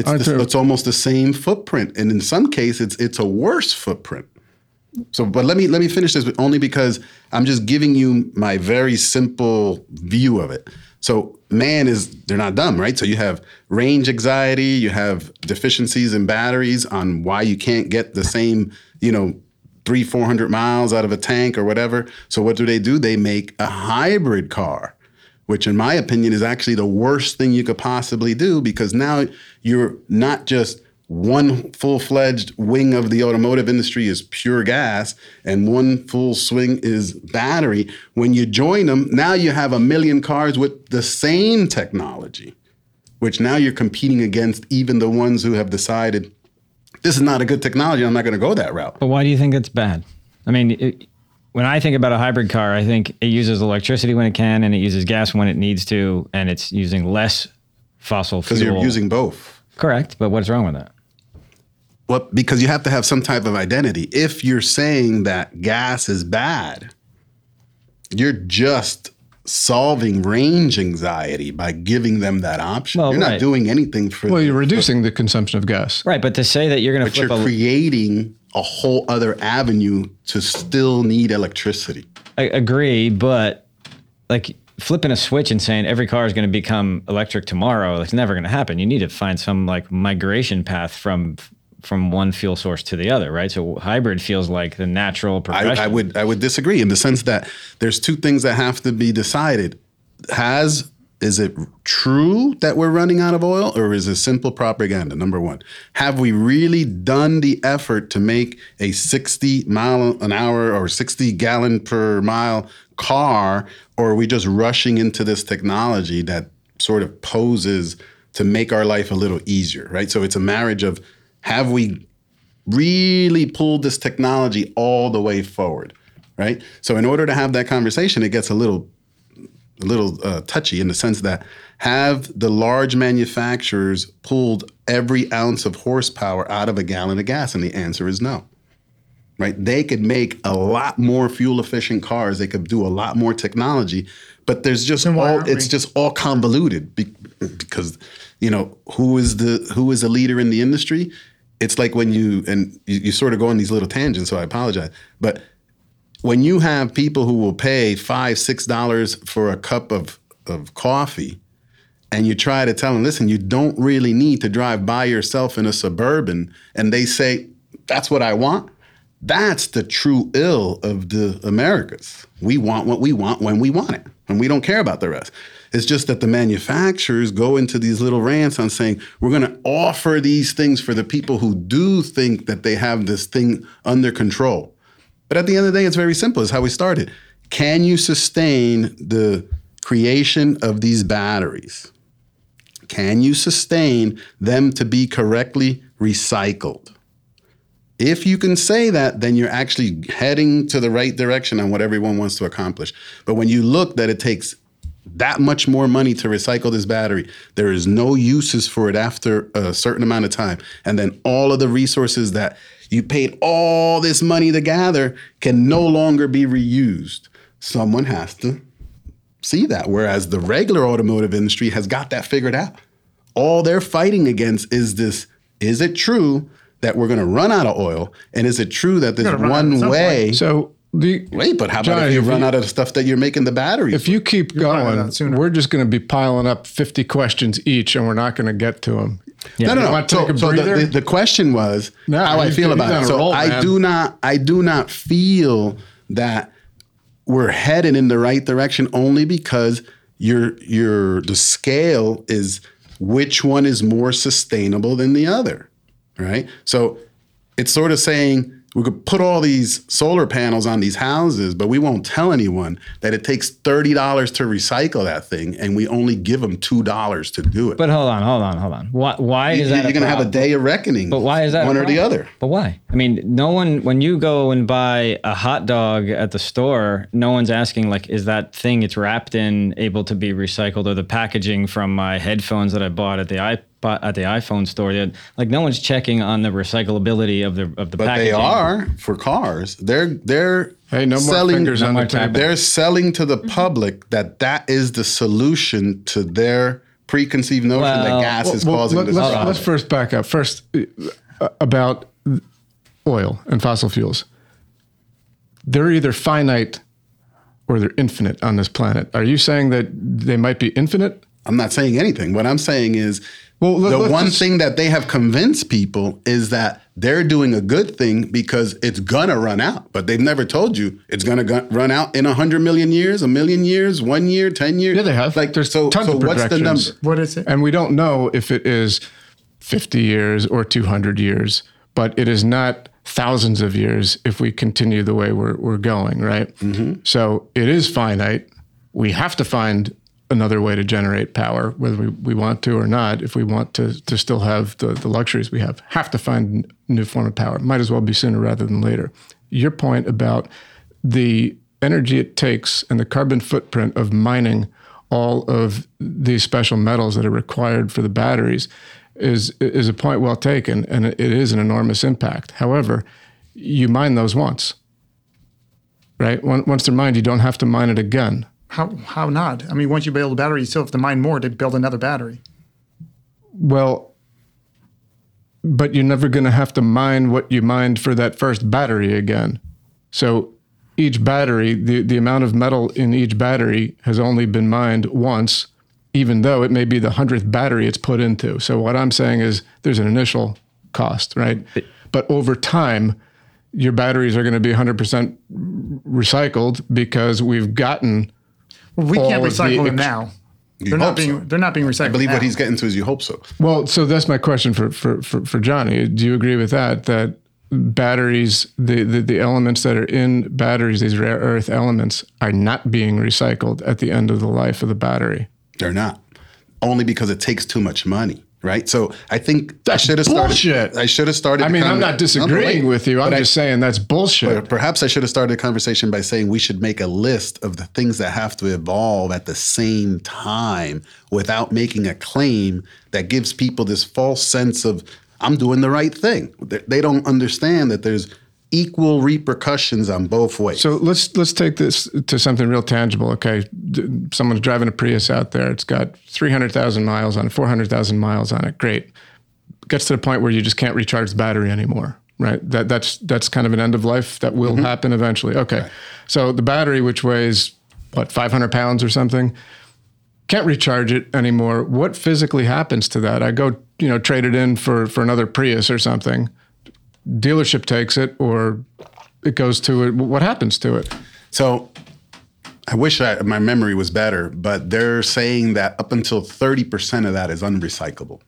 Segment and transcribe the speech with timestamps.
[0.00, 3.72] It's, the, it's almost the same footprint, and in some cases, it's it's a worse
[3.72, 4.26] footprint.
[5.12, 7.00] So, but let me let me finish this only because
[7.32, 10.68] I'm just giving you my very simple view of it.
[11.00, 12.98] So, man is they're not dumb, right?
[12.98, 18.14] So you have range anxiety, you have deficiencies in batteries on why you can't get
[18.14, 19.34] the same, you know,
[19.84, 22.06] three four hundred miles out of a tank or whatever.
[22.28, 22.98] So what do they do?
[22.98, 24.96] They make a hybrid car
[25.50, 29.24] which in my opinion is actually the worst thing you could possibly do because now
[29.62, 36.06] you're not just one full-fledged wing of the automotive industry is pure gas and one
[36.06, 37.88] full swing is battery.
[38.14, 42.54] When you join them now you have a million cars with the same technology
[43.18, 46.30] which now you're competing against even the ones who have decided
[47.02, 48.04] this is not a good technology.
[48.04, 49.00] I'm not going to go that route.
[49.00, 50.04] But why do you think it's bad?
[50.46, 51.08] I mean it,
[51.52, 54.62] when I think about a hybrid car, I think it uses electricity when it can,
[54.62, 57.48] and it uses gas when it needs to, and it's using less
[57.98, 58.58] fossil fuel.
[58.58, 59.60] Because you're using both.
[59.76, 60.92] Correct, but what's wrong with that?
[62.08, 64.08] Well, because you have to have some type of identity.
[64.12, 66.92] If you're saying that gas is bad,
[68.10, 69.10] you're just
[69.44, 73.00] solving range anxiety by giving them that option.
[73.00, 73.32] Well, you're right.
[73.32, 74.28] not doing anything for.
[74.28, 76.04] Well, the, you're reducing the consumption of gas.
[76.04, 79.36] Right, but to say that you're going to, but you're a, creating a whole other
[79.40, 82.04] avenue to still need electricity.
[82.36, 83.66] I agree, but
[84.28, 88.12] like flipping a switch and saying every car is going to become electric tomorrow, it's
[88.12, 88.78] never going to happen.
[88.78, 91.36] You need to find some like migration path from
[91.82, 93.50] from one fuel source to the other, right?
[93.50, 95.78] So hybrid feels like the natural progression.
[95.78, 98.80] I, I would I would disagree in the sense that there's two things that have
[98.82, 99.78] to be decided.
[100.30, 101.54] Has is it
[101.84, 105.14] true that we're running out of oil or is it simple propaganda?
[105.14, 105.60] Number one,
[105.94, 111.32] have we really done the effort to make a 60 mile an hour or 60
[111.32, 117.20] gallon per mile car, or are we just rushing into this technology that sort of
[117.22, 117.96] poses
[118.34, 120.10] to make our life a little easier, right?
[120.10, 121.00] So it's a marriage of
[121.40, 122.06] have we
[122.66, 125.92] really pulled this technology all the way forward,
[126.36, 126.62] right?
[126.82, 128.88] So in order to have that conversation, it gets a little
[129.82, 131.44] a little uh, touchy in the sense that
[131.78, 137.54] have the large manufacturers pulled every ounce of horsepower out of a gallon of gas?
[137.54, 138.46] And the answer is no.
[139.40, 139.54] right?
[139.64, 142.38] They could make a lot more fuel efficient cars.
[142.38, 144.06] They could do a lot more technology,
[144.46, 147.98] but there's just all it's just all convoluted be- because
[148.40, 151.10] you know who is the who is a leader in the industry.
[151.58, 154.36] It's like when you and you, you sort of go on these little tangents, so
[154.36, 154.90] I apologize,
[155.20, 155.42] but
[156.22, 160.74] when you have people who will pay five six dollars for a cup of of
[160.74, 161.40] coffee
[162.12, 165.56] and you try to tell them, listen, you don't really need to drive by yourself
[165.56, 167.46] in a suburban, and they say,
[167.86, 168.70] that's what I want.
[169.22, 172.26] That's the true ill of the Americas.
[172.40, 175.10] We want what we want when we want it, and we don't care about the
[175.10, 175.30] rest.
[175.72, 179.60] It's just that the manufacturers go into these little rants on saying, we're going to
[179.62, 184.10] offer these things for the people who do think that they have this thing under
[184.10, 184.74] control.
[185.30, 186.42] But at the end of the day, it's very simple.
[186.42, 187.10] It's how we started.
[187.50, 189.48] Can you sustain the
[189.82, 191.92] creation of these batteries?
[192.88, 196.92] Can you sustain them to be correctly recycled?
[198.00, 201.80] If you can say that, then you're actually heading to the right direction on what
[201.80, 202.92] everyone wants to accomplish.
[203.24, 204.56] But when you look that it takes
[205.14, 209.48] that much more money to recycle this battery, there is no uses for it after
[209.54, 210.58] a certain amount of time.
[210.84, 212.56] And then all of the resources that
[212.90, 217.28] you paid all this money to gather can no longer be reused.
[217.60, 218.60] Someone has to
[219.42, 219.88] see that.
[219.88, 222.74] Whereas the regular automotive industry has got that figured out.
[223.34, 225.26] All they're fighting against is this
[225.60, 226.48] is it true
[226.80, 228.12] that we're going to run out of oil?
[228.32, 230.32] And is it true that this We're gonna run out at one some way?
[230.32, 232.94] So the Wait, but how about if you if run you- out of the stuff
[232.94, 233.94] that you're making the batteries?
[233.94, 237.94] if you keep running going, we're just going to be piling up 50 questions each,
[237.94, 239.20] and we're not going to get to them.
[239.58, 240.06] No, no, no.
[240.06, 243.06] to So, so the, the, the question was No, how I feel about it.
[243.06, 243.62] So roll, I man.
[243.62, 245.76] do not, I do not feel
[246.10, 246.52] that
[247.26, 249.82] we're headed in the right direction only because
[250.18, 252.60] your your the scale is
[252.98, 255.70] which one is more sustainable than the other,
[256.18, 256.48] right?
[256.64, 256.98] So
[257.56, 261.68] it's sort of saying we could put all these solar panels on these houses, but
[261.68, 265.88] we won't tell anyone that it takes thirty dollars to recycle that thing, and we
[265.88, 267.78] only give them two dollars to do it.
[267.78, 268.86] But hold on, hold on, hold on.
[268.92, 269.82] Why, why You- is that?
[269.84, 271.10] you're going to have a day of reckoning.
[271.10, 272.28] But why is that one or the other?
[272.38, 272.78] But why?
[272.90, 277.08] I mean, no one when you go and buy a hot dog at the store,
[277.12, 280.94] no one's asking like, is that thing it's wrapped in able to be recycled, or
[280.94, 283.38] the packaging from my headphones that I bought at the
[283.82, 284.92] iPod at the iPhone store?
[284.92, 288.32] that- Like, no one's checking on the recyclability of the of the But packaging.
[288.32, 289.76] they are for cars.
[289.76, 292.32] They're they're Hey, no more selling, fingers on more the table.
[292.32, 298.04] They're selling to the public that that is the solution to their preconceived notion Well,
[298.04, 299.46] that gas is Well, causing let, this us problem.
[299.46, 300.26] let's first back up.
[300.26, 300.62] First,
[301.40, 302.06] uh, about
[303.06, 304.24] oil and fossil fuels.
[305.64, 306.80] They're either finite
[307.68, 309.08] or they're infinite on this planet.
[309.14, 311.24] Are you saying that they might be infinite?
[311.46, 312.32] I'm not saying anything.
[312.32, 313.20] What I'm saying is,
[313.60, 317.54] Well, let- the one just- thing that they have convinced people is that they're doing
[317.54, 319.92] a good thing because it's gonna run out.
[319.92, 323.22] But they've never told you it's gonna go- run out in a hundred million years,
[323.22, 324.96] a million years, one year, ten years.
[324.96, 325.36] Yeah, they have.
[325.36, 326.70] Like, There's so, tons so of what's the number?
[326.80, 326.92] projections.
[327.02, 327.44] What is it?
[327.46, 329.00] And we don't know if it is
[329.60, 331.62] 50 years or 200 years,
[331.94, 336.20] but it is not thousands of years if we continue the way we're, we're going,
[336.20, 336.54] right?
[336.56, 336.94] Mm-hmm.
[337.04, 338.48] So it is finite.
[338.92, 339.94] We have to find
[340.30, 343.74] another way to generate power, whether we, we want to or not, if we want
[343.74, 345.80] to, to still have the, the luxuries we have.
[345.88, 347.58] Have to find a new form of power.
[347.58, 349.12] Might as well be sooner rather than later.
[349.50, 350.48] Your point about
[351.02, 354.68] the energy it takes and the carbon footprint of mining
[355.10, 358.68] all of these special metals that are required for the batteries
[359.16, 362.52] is is a point well taken, and it is an enormous impact.
[362.52, 363.04] However,
[363.54, 364.74] you mine those once,
[366.18, 366.42] right?
[366.42, 368.46] Once once they're mined, you don't have to mine it again.
[368.70, 369.68] How how not?
[369.68, 371.74] I mean, once you build a battery, you still have to mine more to build
[371.74, 372.40] another battery.
[373.52, 374.14] Well,
[375.64, 379.12] but you're never going to have to mine what you mined for that first battery
[379.12, 379.58] again.
[380.12, 380.54] So
[380.96, 385.66] each battery, the, the amount of metal in each battery has only been mined once,
[386.14, 388.60] even though it may be the hundredth battery it's put into.
[388.60, 390.56] So what I'm saying is there's an initial
[390.92, 391.66] cost, right?
[392.12, 393.20] But over time,
[393.72, 395.36] your batteries are going to be 100%
[396.08, 398.39] recycled because we've gotten Well,
[399.00, 400.30] we can't All the recycle them now.
[400.78, 401.44] You They're not being so.
[401.44, 402.06] they're not being recycled.
[402.06, 402.36] I believe now.
[402.36, 403.42] what he's getting to is you hope so.
[403.58, 406.08] Well, so that's my question for for for, for Johnny.
[406.08, 407.04] Do you agree with that?
[407.04, 407.36] That
[407.70, 412.90] batteries, the, the the elements that are in batteries, these rare earth elements, are not
[412.90, 415.48] being recycled at the end of the life of the battery.
[415.78, 416.22] They're not.
[416.82, 418.88] Only because it takes too much money, right?
[418.88, 420.96] So I think That's I should have started.
[420.96, 421.64] I should have started.
[421.64, 423.20] I mean, I'm not disagreeing with you.
[423.20, 424.68] I'm But I- just saying that's bullshit.
[424.68, 427.76] Perhaps I should have started the conversation by saying we should make a list of
[427.76, 433.28] the things that have to evolve at the same time without making a claim that
[433.28, 435.02] gives people this false sense of
[435.40, 436.54] I'm doing the right thing.
[436.60, 438.28] They don't understand that there's
[438.72, 440.80] equal repercussions on both ways.
[440.80, 443.30] So let's let's take this to something real tangible.
[443.32, 443.64] Okay,
[444.32, 445.70] someone's driving a Prius out there.
[445.70, 448.78] It's got three hundred thousand miles on it, four hundred thousand miles on it.
[448.78, 449.10] Great.
[449.88, 452.16] Gets to the point where you just can't recharge the battery anymore.
[452.38, 452.60] Right.
[452.70, 454.84] That that's that's kind of an end of life that will mm-hmm.
[454.84, 455.56] happen eventually.
[455.56, 455.88] Okay.
[456.26, 457.72] So the battery, which weighs
[458.14, 459.52] what five hundred pounds or something,
[460.48, 461.82] can't recharge it anymore.
[461.82, 463.42] What physically happens to that?
[463.42, 466.48] I go, you know, trade it in for for another Prius or something.
[467.38, 468.84] Dealership takes it, or
[469.44, 470.14] it goes to it.
[470.14, 471.14] What happens to it?
[471.50, 471.90] So
[472.88, 477.32] I wish I, my memory was better, but they're saying that up until 30% of
[477.34, 478.40] that is unrecyclable.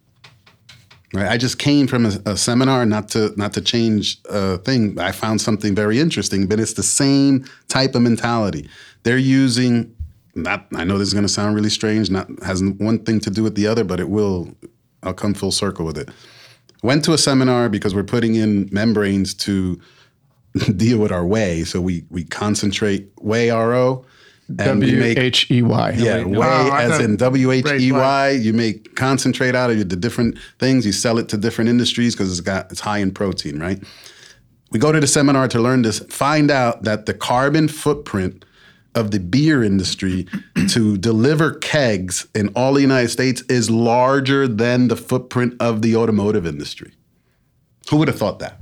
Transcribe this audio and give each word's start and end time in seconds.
Right? 1.14 1.29
I 1.29 1.37
just 1.37 1.59
came 1.59 1.87
from 1.87 2.07
a, 2.07 2.18
a 2.27 2.37
seminar, 2.37 2.87
not 2.87 3.09
to 3.11 3.35
not 3.37 3.53
to 3.53 3.61
change 3.61 4.18
a 4.31 4.57
thing. 4.59 4.99
I 4.99 5.12
found 5.12 5.42
something 5.42 5.75
very 5.75 6.01
interesting, 6.01 6.47
but 6.47 6.59
it's 6.59 6.73
the 6.73 6.83
same 6.83 7.45
type 7.68 7.95
of 7.95 8.03
mentality. 8.03 8.68
They're 9.03 9.18
using 9.18 9.95
not. 10.35 10.66
I 10.75 10.85
know 10.85 10.97
this 10.97 11.09
is 11.09 11.14
going 11.14 11.27
to 11.27 11.33
sound 11.33 11.55
really 11.55 11.68
strange. 11.68 12.11
Not 12.11 12.29
has 12.42 12.62
one 12.62 13.05
thing 13.05 13.21
to 13.21 13.31
do 13.31 13.42
with 13.42 13.57
the 13.57 13.66
other, 13.66 13.85
but 13.85 14.01
it 14.01 14.09
will. 14.09 14.57
I'll 15.03 15.12
come 15.12 15.35
full 15.35 15.53
circle 15.53 15.85
with 15.85 15.99
it. 15.99 16.09
Went 16.83 17.05
to 17.05 17.12
a 17.12 17.18
seminar 17.18 17.68
because 17.68 17.95
we're 17.95 18.03
putting 18.03 18.35
in 18.35 18.68
membranes 18.73 19.35
to 19.35 19.81
deal 20.77 20.99
with 20.99 21.12
our 21.12 21.25
whey. 21.25 21.64
So 21.64 21.81
we 21.81 22.05
we 22.11 22.25
concentrate 22.25 23.11
whey 23.21 23.51
RO. 23.51 24.05
And 24.59 24.81
we 24.81 24.87
W 24.90 24.99
make 24.99 25.16
H 25.18 25.51
E 25.51 25.62
Y. 25.62 25.90
yeah, 25.97 26.25
whey 26.25 26.37
Oh, 26.47 26.75
as 26.75 27.01
in 27.01 27.16
W 27.16 27.51
H 27.53 27.66
E 27.66 27.92
Y. 27.92 28.31
You 28.31 28.53
make 28.53 28.95
concentrate 28.97 29.55
out 29.55 29.71
of 29.71 29.88
the 29.88 29.97
different 29.97 30.37
things. 30.59 30.85
You 30.85 30.92
sell 30.92 31.16
it 31.18 31.29
to 31.31 31.37
different 31.38 31.71
industries 31.71 32.14
because 32.14 32.31
it's 32.31 32.40
got 32.40 32.71
it's 32.71 32.81
high 32.81 32.99
in 32.99 33.12
protein, 33.12 33.59
right? 33.61 33.83
We 34.71 34.79
go 34.79 34.90
to 34.90 35.01
the 35.01 35.07
seminar 35.07 35.49
to 35.49 35.61
learn 35.61 35.83
this. 35.83 36.01
Find 36.11 36.51
out 36.51 36.83
that 36.83 37.07
the 37.07 37.14
carbon 37.14 37.68
footprint 37.68 38.45
of 38.94 39.11
the 39.11 39.20
beer 39.20 39.62
industry 39.62 40.26
to 40.68 40.96
deliver 40.98 41.55
kegs 41.55 42.26
in 42.35 42.48
all 42.55 42.74
the 42.74 42.81
United 42.83 43.09
States 43.09 43.42
is 43.48 43.70
larger 43.70 44.46
than 44.46 44.88
the 44.88 44.96
footprint 44.96 45.55
of 45.61 45.83
the 45.83 45.96
automotive 45.96 46.46
industry. 46.46 46.92
Who 47.90 47.96
would 47.96 48.09
have 48.09 48.18
thought 48.18 48.38
that? 48.40 48.59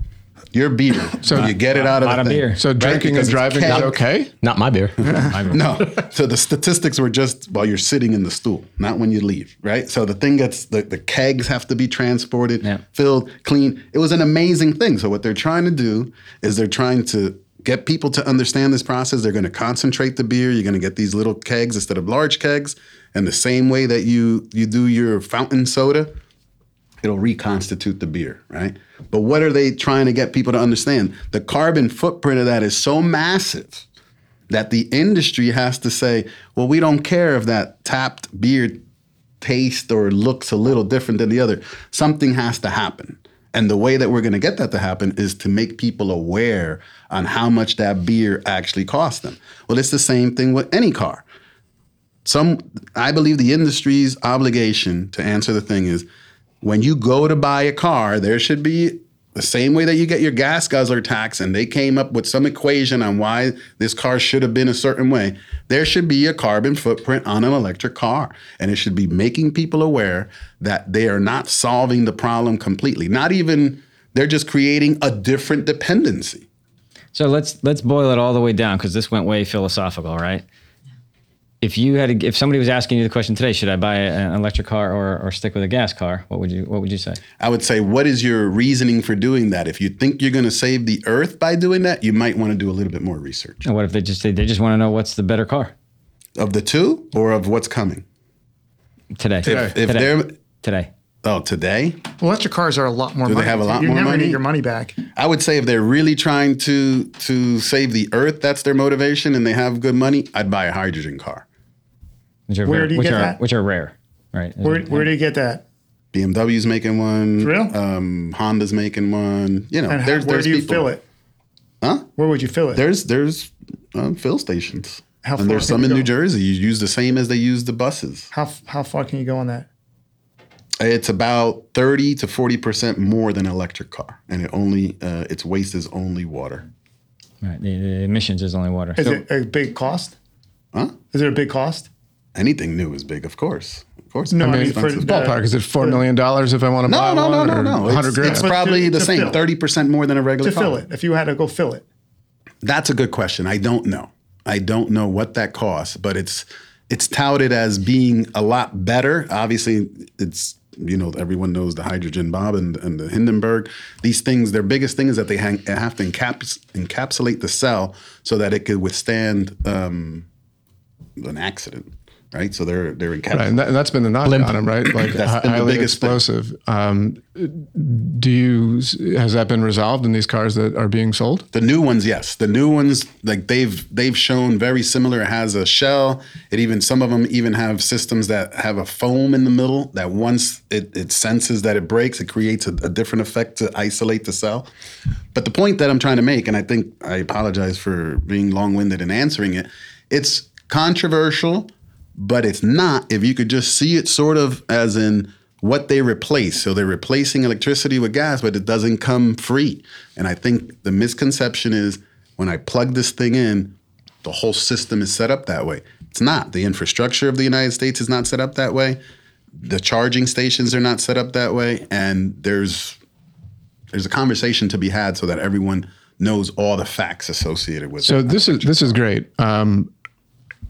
Your 0.52 0.68
beer, 0.68 1.00
so 1.20 1.46
you 1.46 1.54
get 1.54 1.76
it 1.76 1.86
out 1.86 2.02
of 2.02 2.08
lot 2.08 2.16
the 2.16 2.20
of 2.22 2.26
thing. 2.26 2.36
beer. 2.36 2.56
So 2.56 2.72
drinking 2.72 3.14
Because 3.14 3.16
and 3.16 3.18
it's 3.18 3.28
driving 3.28 3.62
is 3.62 3.82
okay. 3.82 4.32
Not 4.42 4.58
my 4.64 4.68
beer. 4.68 4.90
No. 4.98 5.78
So 6.10 6.26
the 6.26 6.36
statistics 6.36 6.98
were 6.98 7.10
just 7.10 7.48
while 7.52 7.64
you're 7.64 7.78
sitting 7.78 8.14
in 8.14 8.24
the 8.24 8.32
stool, 8.32 8.64
not 8.78 8.98
when 8.98 9.12
you 9.12 9.20
leave, 9.20 9.56
right? 9.62 9.88
So 9.88 10.04
the 10.04 10.14
thing 10.14 10.38
gets 10.38 10.64
the, 10.64 10.82
the 10.82 10.98
kegs 10.98 11.46
have 11.46 11.68
to 11.68 11.76
be 11.76 11.86
transported, 11.86 12.64
Yeah. 12.64 12.78
filled, 12.94 13.30
clean. 13.44 13.80
It 13.92 13.98
was 13.98 14.10
an 14.10 14.20
amazing 14.22 14.72
thing. 14.74 14.98
So 14.98 15.08
what 15.08 15.22
they're 15.22 15.34
trying 15.34 15.66
to 15.66 15.70
do 15.70 16.12
is 16.42 16.56
they're 16.56 16.66
trying 16.66 17.04
to 17.06 17.38
get 17.64 17.86
people 17.86 18.10
to 18.10 18.26
understand 18.26 18.72
this 18.72 18.82
process. 18.82 19.22
They're 19.22 19.32
going 19.32 19.44
to 19.44 19.50
concentrate 19.50 20.16
the 20.16 20.24
beer. 20.24 20.50
You're 20.50 20.62
going 20.62 20.74
to 20.74 20.80
get 20.80 20.96
these 20.96 21.14
little 21.14 21.34
kegs 21.34 21.76
instead 21.76 21.98
of 21.98 22.08
large 22.08 22.38
kegs. 22.38 22.76
And 23.14 23.26
the 23.26 23.32
same 23.32 23.68
way 23.68 23.86
that 23.86 24.02
you 24.02 24.48
you 24.52 24.66
do 24.66 24.86
your 24.86 25.20
fountain 25.20 25.66
soda, 25.66 26.12
it'll 27.02 27.18
reconstitute 27.18 28.00
the 28.00 28.06
beer, 28.06 28.42
right? 28.48 28.76
But 29.10 29.20
what 29.20 29.42
are 29.42 29.52
they 29.52 29.72
trying 29.72 30.06
to 30.06 30.12
get 30.12 30.32
people 30.32 30.52
to 30.52 30.60
understand? 30.60 31.14
The 31.32 31.40
carbon 31.40 31.88
footprint 31.88 32.38
of 32.38 32.46
that 32.46 32.62
is 32.62 32.76
so 32.76 33.02
massive 33.02 33.86
that 34.50 34.70
the 34.70 34.82
industry 34.92 35.50
has 35.50 35.78
to 35.78 35.90
say, 35.90 36.28
well, 36.54 36.68
we 36.68 36.80
don't 36.80 37.00
care 37.00 37.36
if 37.36 37.46
that 37.46 37.84
tapped 37.84 38.38
beer 38.40 38.76
tastes 39.40 39.90
or 39.90 40.10
looks 40.10 40.52
a 40.52 40.56
little 40.56 40.84
different 40.84 41.18
than 41.18 41.28
the 41.28 41.40
other. 41.40 41.62
Something 41.90 42.34
has 42.34 42.58
to 42.60 42.70
happen. 42.70 43.18
And 43.52 43.68
the 43.68 43.76
way 43.76 43.96
that 43.96 44.10
we're 44.10 44.20
going 44.20 44.32
to 44.32 44.38
get 44.38 44.58
that 44.58 44.70
to 44.70 44.78
happen 44.78 45.12
is 45.16 45.34
to 45.36 45.48
make 45.48 45.78
people 45.78 46.10
aware 46.10 46.80
on 47.10 47.24
how 47.24 47.50
much 47.50 47.76
that 47.76 48.06
beer 48.06 48.42
actually 48.46 48.84
costs 48.84 49.20
them. 49.20 49.36
Well, 49.68 49.78
it's 49.78 49.90
the 49.90 49.98
same 49.98 50.36
thing 50.36 50.52
with 50.52 50.72
any 50.72 50.92
car. 50.92 51.24
Some 52.24 52.58
I 52.94 53.12
believe 53.12 53.38
the 53.38 53.52
industry's 53.52 54.16
obligation 54.22 55.10
to 55.10 55.22
answer 55.22 55.52
the 55.52 55.60
thing 55.60 55.86
is 55.86 56.06
when 56.60 56.82
you 56.82 56.94
go 56.94 57.26
to 57.26 57.34
buy 57.34 57.62
a 57.62 57.72
car, 57.72 58.20
there 58.20 58.38
should 58.38 58.62
be 58.62 59.00
the 59.40 59.46
same 59.46 59.72
way 59.72 59.86
that 59.86 59.94
you 59.94 60.04
get 60.04 60.20
your 60.20 60.32
gas 60.32 60.68
guzzler 60.68 61.00
tax 61.00 61.40
and 61.40 61.54
they 61.54 61.64
came 61.64 61.96
up 61.96 62.12
with 62.12 62.26
some 62.26 62.44
equation 62.44 63.02
on 63.02 63.16
why 63.16 63.52
this 63.78 63.94
car 63.94 64.18
should 64.18 64.42
have 64.42 64.52
been 64.52 64.68
a 64.68 64.74
certain 64.74 65.08
way. 65.08 65.36
There 65.68 65.86
should 65.86 66.08
be 66.08 66.26
a 66.26 66.34
carbon 66.34 66.74
footprint 66.74 67.26
on 67.26 67.42
an 67.42 67.52
electric 67.52 67.94
car. 67.94 68.34
And 68.58 68.70
it 68.70 68.76
should 68.76 68.94
be 68.94 69.06
making 69.06 69.52
people 69.52 69.82
aware 69.82 70.28
that 70.60 70.92
they 70.92 71.08
are 71.08 71.20
not 71.20 71.48
solving 71.48 72.04
the 72.04 72.12
problem 72.12 72.58
completely. 72.58 73.08
Not 73.08 73.32
even 73.32 73.82
they're 74.12 74.26
just 74.26 74.46
creating 74.46 74.98
a 75.00 75.10
different 75.10 75.64
dependency. 75.64 76.46
So 77.12 77.26
let's 77.26 77.62
let's 77.64 77.80
boil 77.80 78.10
it 78.10 78.18
all 78.18 78.34
the 78.34 78.40
way 78.40 78.52
down 78.52 78.76
because 78.76 78.92
this 78.92 79.10
went 79.10 79.24
way 79.24 79.44
philosophical, 79.44 80.16
right? 80.16 80.44
If 81.62 81.76
you 81.76 81.96
had, 81.96 82.20
to, 82.20 82.26
if 82.26 82.34
somebody 82.38 82.58
was 82.58 82.70
asking 82.70 82.96
you 82.98 83.04
the 83.04 83.10
question 83.10 83.34
today, 83.34 83.52
should 83.52 83.68
I 83.68 83.76
buy 83.76 83.96
an 83.96 84.32
electric 84.34 84.66
car 84.66 84.94
or, 84.94 85.18
or 85.18 85.30
stick 85.30 85.52
with 85.54 85.62
a 85.62 85.68
gas 85.68 85.92
car? 85.92 86.24
What 86.28 86.40
would 86.40 86.50
you 86.50 86.64
What 86.64 86.80
would 86.80 86.90
you 86.90 86.96
say? 86.96 87.12
I 87.38 87.50
would 87.50 87.62
say, 87.62 87.80
what 87.80 88.06
is 88.06 88.24
your 88.24 88.48
reasoning 88.48 89.02
for 89.02 89.14
doing 89.14 89.50
that? 89.50 89.68
If 89.68 89.78
you 89.78 89.90
think 89.90 90.22
you're 90.22 90.30
going 90.30 90.46
to 90.46 90.50
save 90.50 90.86
the 90.86 91.02
earth 91.06 91.38
by 91.38 91.56
doing 91.56 91.82
that, 91.82 92.02
you 92.02 92.14
might 92.14 92.38
want 92.38 92.52
to 92.52 92.56
do 92.56 92.70
a 92.70 92.72
little 92.72 92.90
bit 92.90 93.02
more 93.02 93.18
research. 93.18 93.66
And 93.66 93.74
what 93.74 93.84
if 93.84 93.92
they 93.92 94.00
just 94.00 94.22
they 94.22 94.32
just 94.32 94.58
want 94.60 94.72
to 94.72 94.78
know 94.78 94.90
what's 94.90 95.14
the 95.16 95.22
better 95.22 95.44
car 95.44 95.76
Of 96.38 96.54
the 96.54 96.62
two 96.62 97.10
or 97.14 97.32
of 97.32 97.46
what's 97.46 97.68
coming? 97.68 98.04
today? 99.18 99.40
If, 99.40 99.48
if 99.48 99.74
today. 99.74 99.92
they're, 99.98 100.30
today. 100.62 100.90
oh, 101.24 101.40
today, 101.40 101.94
Electric 102.22 102.54
cars 102.54 102.78
are 102.78 102.86
a 102.86 102.90
lot 102.90 103.16
more 103.16 103.26
Do 103.26 103.34
they 103.34 103.40
money. 103.40 103.48
have 103.48 103.60
a 103.60 103.64
lot 103.64 103.82
You're 103.82 103.88
more 103.88 103.96
never 103.96 104.04
gonna 104.06 104.16
money? 104.16 104.24
get 104.24 104.30
your 104.30 104.40
money 104.40 104.60
back. 104.62 104.94
I 105.18 105.26
would 105.26 105.42
say 105.42 105.58
if 105.58 105.66
they're 105.66 105.82
really 105.82 106.14
trying 106.14 106.56
to 106.58 107.04
to 107.04 107.60
save 107.60 107.92
the 107.92 108.08
earth, 108.14 108.40
that's 108.40 108.62
their 108.62 108.72
motivation, 108.72 109.34
and 109.34 109.46
they 109.46 109.52
have 109.52 109.80
good 109.80 109.94
money, 109.94 110.26
I'd 110.32 110.50
buy 110.50 110.64
a 110.64 110.72
hydrogen 110.72 111.18
car. 111.18 111.46
Which 112.50 112.58
are 112.58 112.66
Where 112.66 112.80
very- 112.80 112.88
do 112.88 112.94
you 112.94 112.98
which 112.98 113.06
get 113.06 113.14
are, 113.14 113.18
that? 113.20 113.40
Which 113.40 113.52
are 113.52 113.62
rare, 113.62 113.96
right? 114.34 114.52
Where, 114.58 114.82
where 114.82 115.04
do 115.04 115.12
you 115.12 115.16
get 115.16 115.34
that? 115.34 115.68
BMW's 116.12 116.66
making 116.66 116.98
one. 116.98 117.42
For 117.42 117.46
real? 117.50 117.76
Um, 117.76 118.32
Honda's 118.36 118.72
making 118.72 119.12
one. 119.12 119.68
You 119.70 119.82
know, 119.82 119.90
And 119.90 120.00
how, 120.00 120.06
there's 120.08 120.26
where 120.26 120.34
there's 120.34 120.44
do 120.46 120.50
you 120.50 120.56
people. 120.62 120.74
fill 120.74 120.88
it? 120.88 121.04
Huh? 121.80 122.02
Where 122.16 122.26
would 122.26 122.42
you 122.42 122.48
fill 122.48 122.70
it? 122.70 122.74
There's 122.76 123.04
there's 123.04 123.52
um, 123.94 124.16
fill 124.16 124.38
stations. 124.40 125.00
How 125.22 125.36
far 125.36 125.42
and 125.42 125.50
there's 125.50 125.62
can 125.66 125.74
some 125.74 125.80
you 125.82 125.84
in 125.84 125.90
go? 125.90 125.96
New 125.98 126.02
Jersey. 126.02 126.40
You 126.40 126.52
use 126.54 126.80
the 126.80 126.88
same 126.88 127.16
as 127.16 127.28
they 127.28 127.36
use 127.36 127.62
the 127.64 127.72
buses. 127.72 128.28
how 128.32 128.50
how 128.66 128.82
far 128.82 129.04
can 129.04 129.20
you 129.20 129.24
go 129.24 129.36
on 129.38 129.46
that? 129.46 129.68
It's 130.80 131.08
about 131.08 131.66
thirty 131.74 132.16
to 132.16 132.26
forty 132.26 132.56
percent 132.56 132.98
more 132.98 133.32
than 133.32 133.46
an 133.46 133.52
electric 133.52 133.90
car, 133.90 134.20
and 134.28 134.42
it 134.42 134.50
only 134.52 134.96
uh, 135.00 135.26
its 135.30 135.44
waste 135.44 135.76
is 135.76 135.86
only 135.92 136.24
water. 136.24 136.68
Right. 137.40 137.60
The, 137.60 137.78
the 137.78 138.02
emissions 138.02 138.42
is 138.42 138.54
only 138.56 138.70
water. 138.70 138.94
Is 138.98 139.06
it 139.06 139.30
a 139.30 139.44
big 139.44 139.76
cost? 139.76 140.16
Huh? 140.74 140.88
Is 141.12 141.20
it 141.20 141.28
a 141.28 141.32
big 141.32 141.50
cost? 141.50 141.89
Anything 142.36 142.76
new 142.76 142.94
is 142.94 143.02
big, 143.04 143.24
of 143.24 143.36
course. 143.36 143.84
Of 143.98 144.12
course. 144.12 144.32
No, 144.32 144.52
it's 144.52 144.76
I 144.76 144.82
mean, 144.82 144.92
for 144.92 145.00
the- 145.00 145.06
Ballpark 145.06 145.42
is 145.42 145.54
it 145.54 145.62
four 145.62 145.86
million 145.86 146.14
dollars 146.14 146.52
if 146.52 146.62
I 146.62 146.68
want 146.68 146.84
to 146.86 146.90
no, 146.90 146.98
buy 146.98 147.14
no, 147.14 147.30
no, 147.30 147.38
one? 147.38 147.46
no, 147.48 147.54
or 147.54 147.62
no. 147.62 147.82
100 147.82 148.08
It's, 148.08 148.16
grand. 148.16 148.30
it's 148.32 148.42
probably 148.42 148.84
to- 148.84 148.90
the 148.90 148.98
to 149.00 149.04
same, 149.04 149.32
thirty 149.32 149.56
percent 149.56 149.90
more 149.90 150.06
than 150.06 150.16
a 150.16 150.22
regular 150.22 150.50
To 150.50 150.54
car. 150.54 150.62
fill 150.64 150.76
it, 150.76 150.88
if 150.92 151.02
you 151.02 151.12
had 151.12 151.24
to 151.24 151.34
go 151.34 151.46
fill 151.46 151.72
it. 151.74 151.84
That's 152.62 152.90
a 152.90 152.94
good 152.94 153.10
question. 153.10 153.46
I 153.46 153.56
don't 153.58 153.86
know. 153.86 154.10
I 154.46 154.58
don't 154.58 154.90
know 154.90 155.06
what 155.08 155.34
that 155.34 155.52
costs, 155.52 155.96
but 155.96 156.16
it's 156.16 156.44
it's 156.88 157.06
touted 157.08 157.52
as 157.52 157.78
being 157.78 158.26
a 158.34 158.42
lot 158.42 158.84
better. 158.84 159.26
Obviously, 159.30 159.88
it's 160.18 160.56
you 160.78 160.96
know 160.96 161.12
everyone 161.18 161.52
knows 161.52 161.74
the 161.74 161.82
hydrogen 161.82 162.30
bomb 162.30 162.54
and, 162.54 162.76
and 162.78 162.98
the 163.00 163.08
Hindenburg. 163.08 163.68
These 164.02 164.20
things, 164.22 164.52
their 164.52 164.62
biggest 164.62 164.96
thing 164.96 165.08
is 165.08 165.16
that 165.16 165.28
they 165.28 165.36
hang, 165.36 165.58
have 165.66 165.94
to 165.96 166.04
encaps, 166.04 166.58
encapsulate 166.74 167.40
the 167.40 167.48
cell 167.48 167.94
so 168.22 168.38
that 168.38 168.52
it 168.54 168.60
could 168.66 168.78
withstand 168.78 169.56
um, 169.66 170.26
an 171.16 171.36
accident. 171.38 171.92
Right, 172.32 172.54
so 172.54 172.64
they're 172.64 172.92
they're 172.92 173.10
encapsulated. 173.10 173.38
Right, 173.38 173.48
and, 173.48 173.58
that, 173.58 173.66
and 173.68 173.76
that's 173.76 173.90
been 173.90 174.04
the 174.04 174.10
knock 174.10 174.32
on 174.32 174.40
them, 174.40 174.64
right? 174.64 174.86
Like 174.94 175.12
That's 175.14 175.32
hi- 175.32 175.40
been 175.40 175.50
the 175.50 175.58
highly 175.58 175.72
biggest 175.72 175.96
explosive. 175.96 176.54
Um, 176.68 177.20
do 177.34 178.30
you 178.30 178.74
has 179.16 179.32
that 179.32 179.48
been 179.48 179.62
resolved 179.62 180.04
in 180.04 180.12
these 180.12 180.26
cars 180.26 180.54
that 180.54 180.76
are 180.76 180.86
being 180.86 181.12
sold? 181.12 181.50
The 181.50 181.60
new 181.60 181.80
ones, 181.80 182.06
yes. 182.06 182.36
The 182.36 182.46
new 182.46 182.68
ones, 182.68 183.04
like 183.24 183.48
they've 183.48 183.92
they've 183.92 184.16
shown 184.16 184.60
very 184.60 184.84
similar. 184.84 185.22
It 185.22 185.26
has 185.26 185.56
a 185.56 185.66
shell. 185.66 186.22
It 186.52 186.60
even 186.60 186.80
some 186.80 187.02
of 187.02 187.10
them 187.10 187.26
even 187.30 187.54
have 187.54 187.82
systems 187.82 188.28
that 188.28 188.54
have 188.54 188.78
a 188.78 188.86
foam 188.86 189.34
in 189.34 189.42
the 189.42 189.50
middle 189.50 189.86
that 189.94 190.12
once 190.12 190.62
it, 190.70 190.96
it 190.96 191.10
senses 191.10 191.62
that 191.62 191.76
it 191.76 191.88
breaks, 191.88 192.20
it 192.20 192.28
creates 192.28 192.64
a, 192.68 192.70
a 192.84 192.88
different 192.88 193.22
effect 193.22 193.58
to 193.58 193.72
isolate 193.74 194.24
the 194.24 194.32
cell. 194.32 194.68
But 195.34 195.44
the 195.44 195.50
point 195.50 195.78
that 195.78 195.90
I'm 195.90 195.98
trying 195.98 196.16
to 196.16 196.22
make, 196.22 196.46
and 196.46 196.56
I 196.56 196.62
think 196.62 196.94
I 197.04 197.16
apologize 197.16 197.76
for 197.76 198.18
being 198.18 198.50
long 198.50 198.74
winded 198.74 199.00
in 199.00 199.10
answering 199.10 199.54
it, 199.54 199.66
it's 200.10 200.48
controversial, 200.68 201.68
but 202.20 202.44
it's 202.44 202.62
not 202.62 203.10
if 203.10 203.24
you 203.24 203.34
could 203.34 203.48
just 203.48 203.74
see 203.76 203.96
it 203.96 204.06
sort 204.06 204.36
of 204.36 204.62
as 204.68 204.94
in 204.94 205.32
what 205.60 205.88
they 205.88 206.02
replace. 206.02 206.62
So 206.62 206.74
they're 206.74 206.84
replacing 206.84 207.44
electricity 207.44 207.98
with 207.98 208.12
gas, 208.12 208.42
but 208.42 208.54
it 208.54 208.66
doesn't 208.66 208.98
come 208.98 209.34
free. 209.34 209.82
And 210.18 210.28
I 210.28 210.34
think 210.34 210.82
the 210.82 210.92
misconception 210.92 211.72
is 211.72 211.98
when 212.36 212.48
I 212.48 212.58
plug 212.58 212.94
this 212.94 213.10
thing 213.10 213.34
in, 213.34 213.74
the 214.22 214.32
whole 214.32 214.52
system 214.52 215.00
is 215.00 215.14
set 215.14 215.30
up 215.30 215.46
that 215.46 215.64
way. 215.64 215.80
It's 216.10 216.20
not. 216.20 216.52
The 216.52 216.64
infrastructure 216.64 217.26
of 217.26 217.38
the 217.38 217.42
United 217.44 217.72
States 217.72 218.02
is 218.02 218.08
not 218.10 218.26
set 218.26 218.38
up 218.38 218.54
that 218.56 218.74
way. 218.74 219.00
The 219.58 219.80
charging 219.80 220.26
stations 220.26 220.74
are 220.74 220.80
not 220.80 221.00
set 221.00 221.16
up 221.16 221.32
that 221.32 221.54
way. 221.54 221.86
And 221.90 222.34
there's 222.42 222.98
there's 223.92 224.04
a 224.04 224.10
conversation 224.10 224.68
to 224.68 224.78
be 224.78 224.90
had 224.90 225.16
so 225.16 225.26
that 225.26 225.38
everyone 225.38 225.90
knows 226.18 226.50
all 226.50 226.76
the 226.76 226.84
facts 226.84 227.30
associated 227.30 227.90
with 227.90 228.04
So 228.04 228.18
it. 228.18 228.22
So 228.22 228.28
this 228.28 228.48
is 228.48 228.58
this 228.60 228.82
is 228.82 228.92
great. 228.92 229.30
Um, 229.38 229.90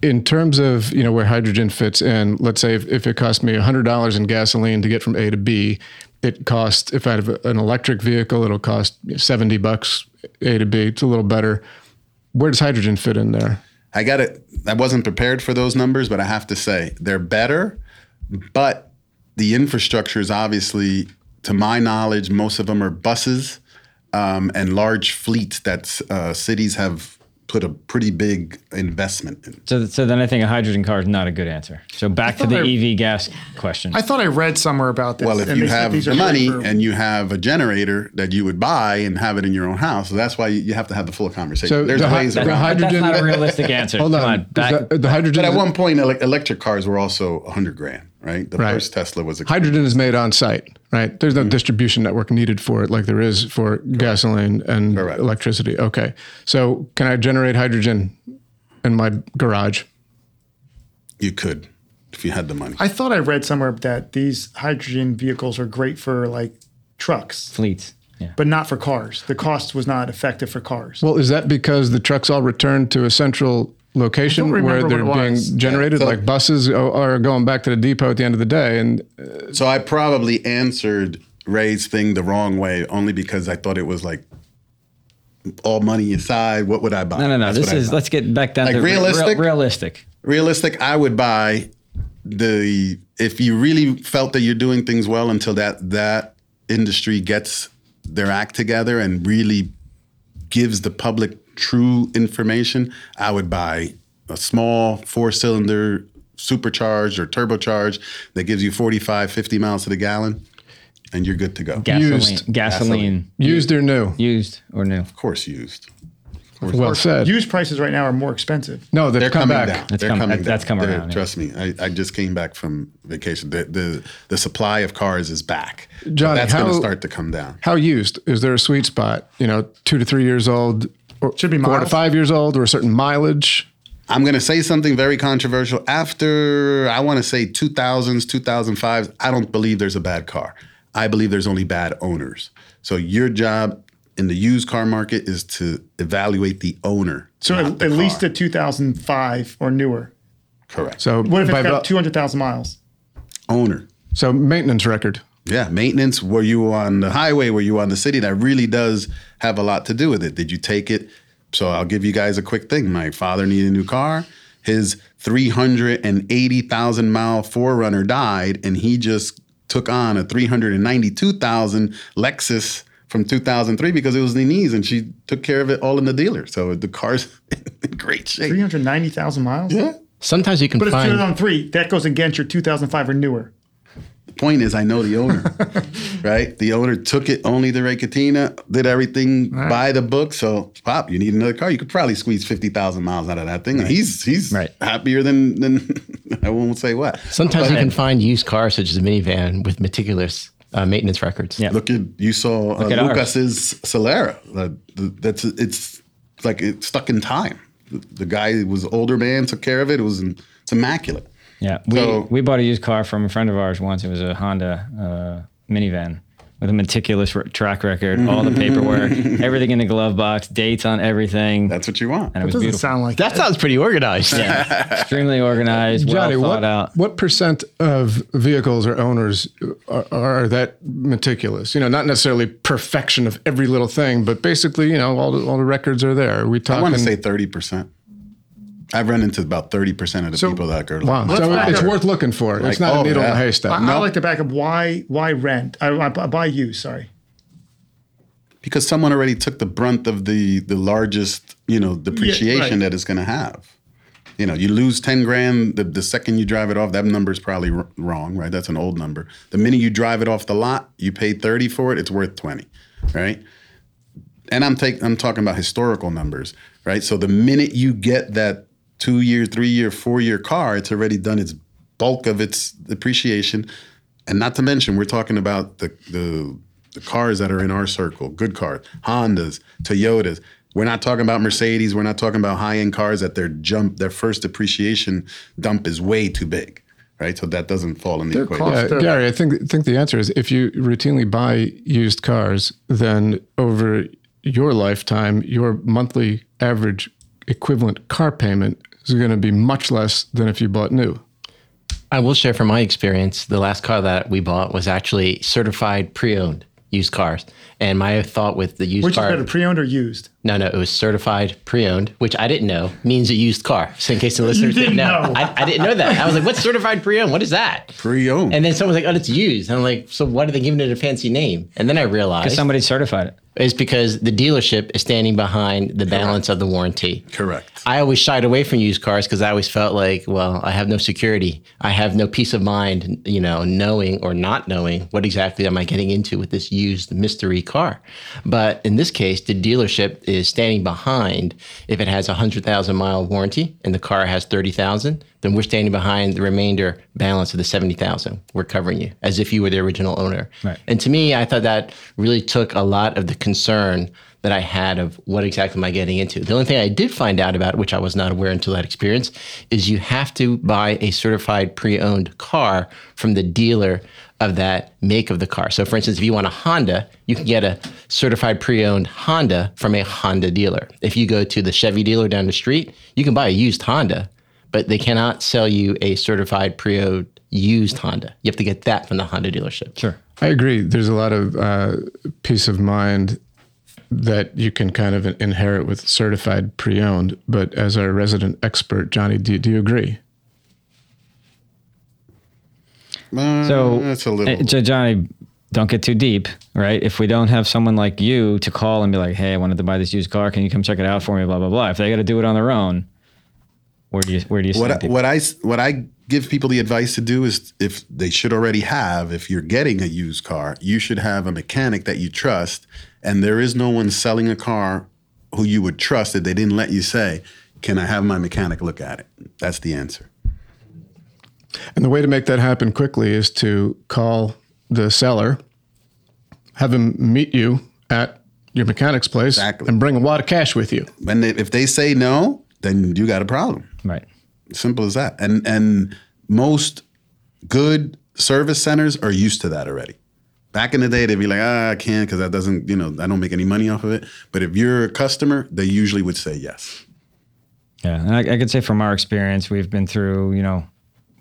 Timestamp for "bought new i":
300.68-302.20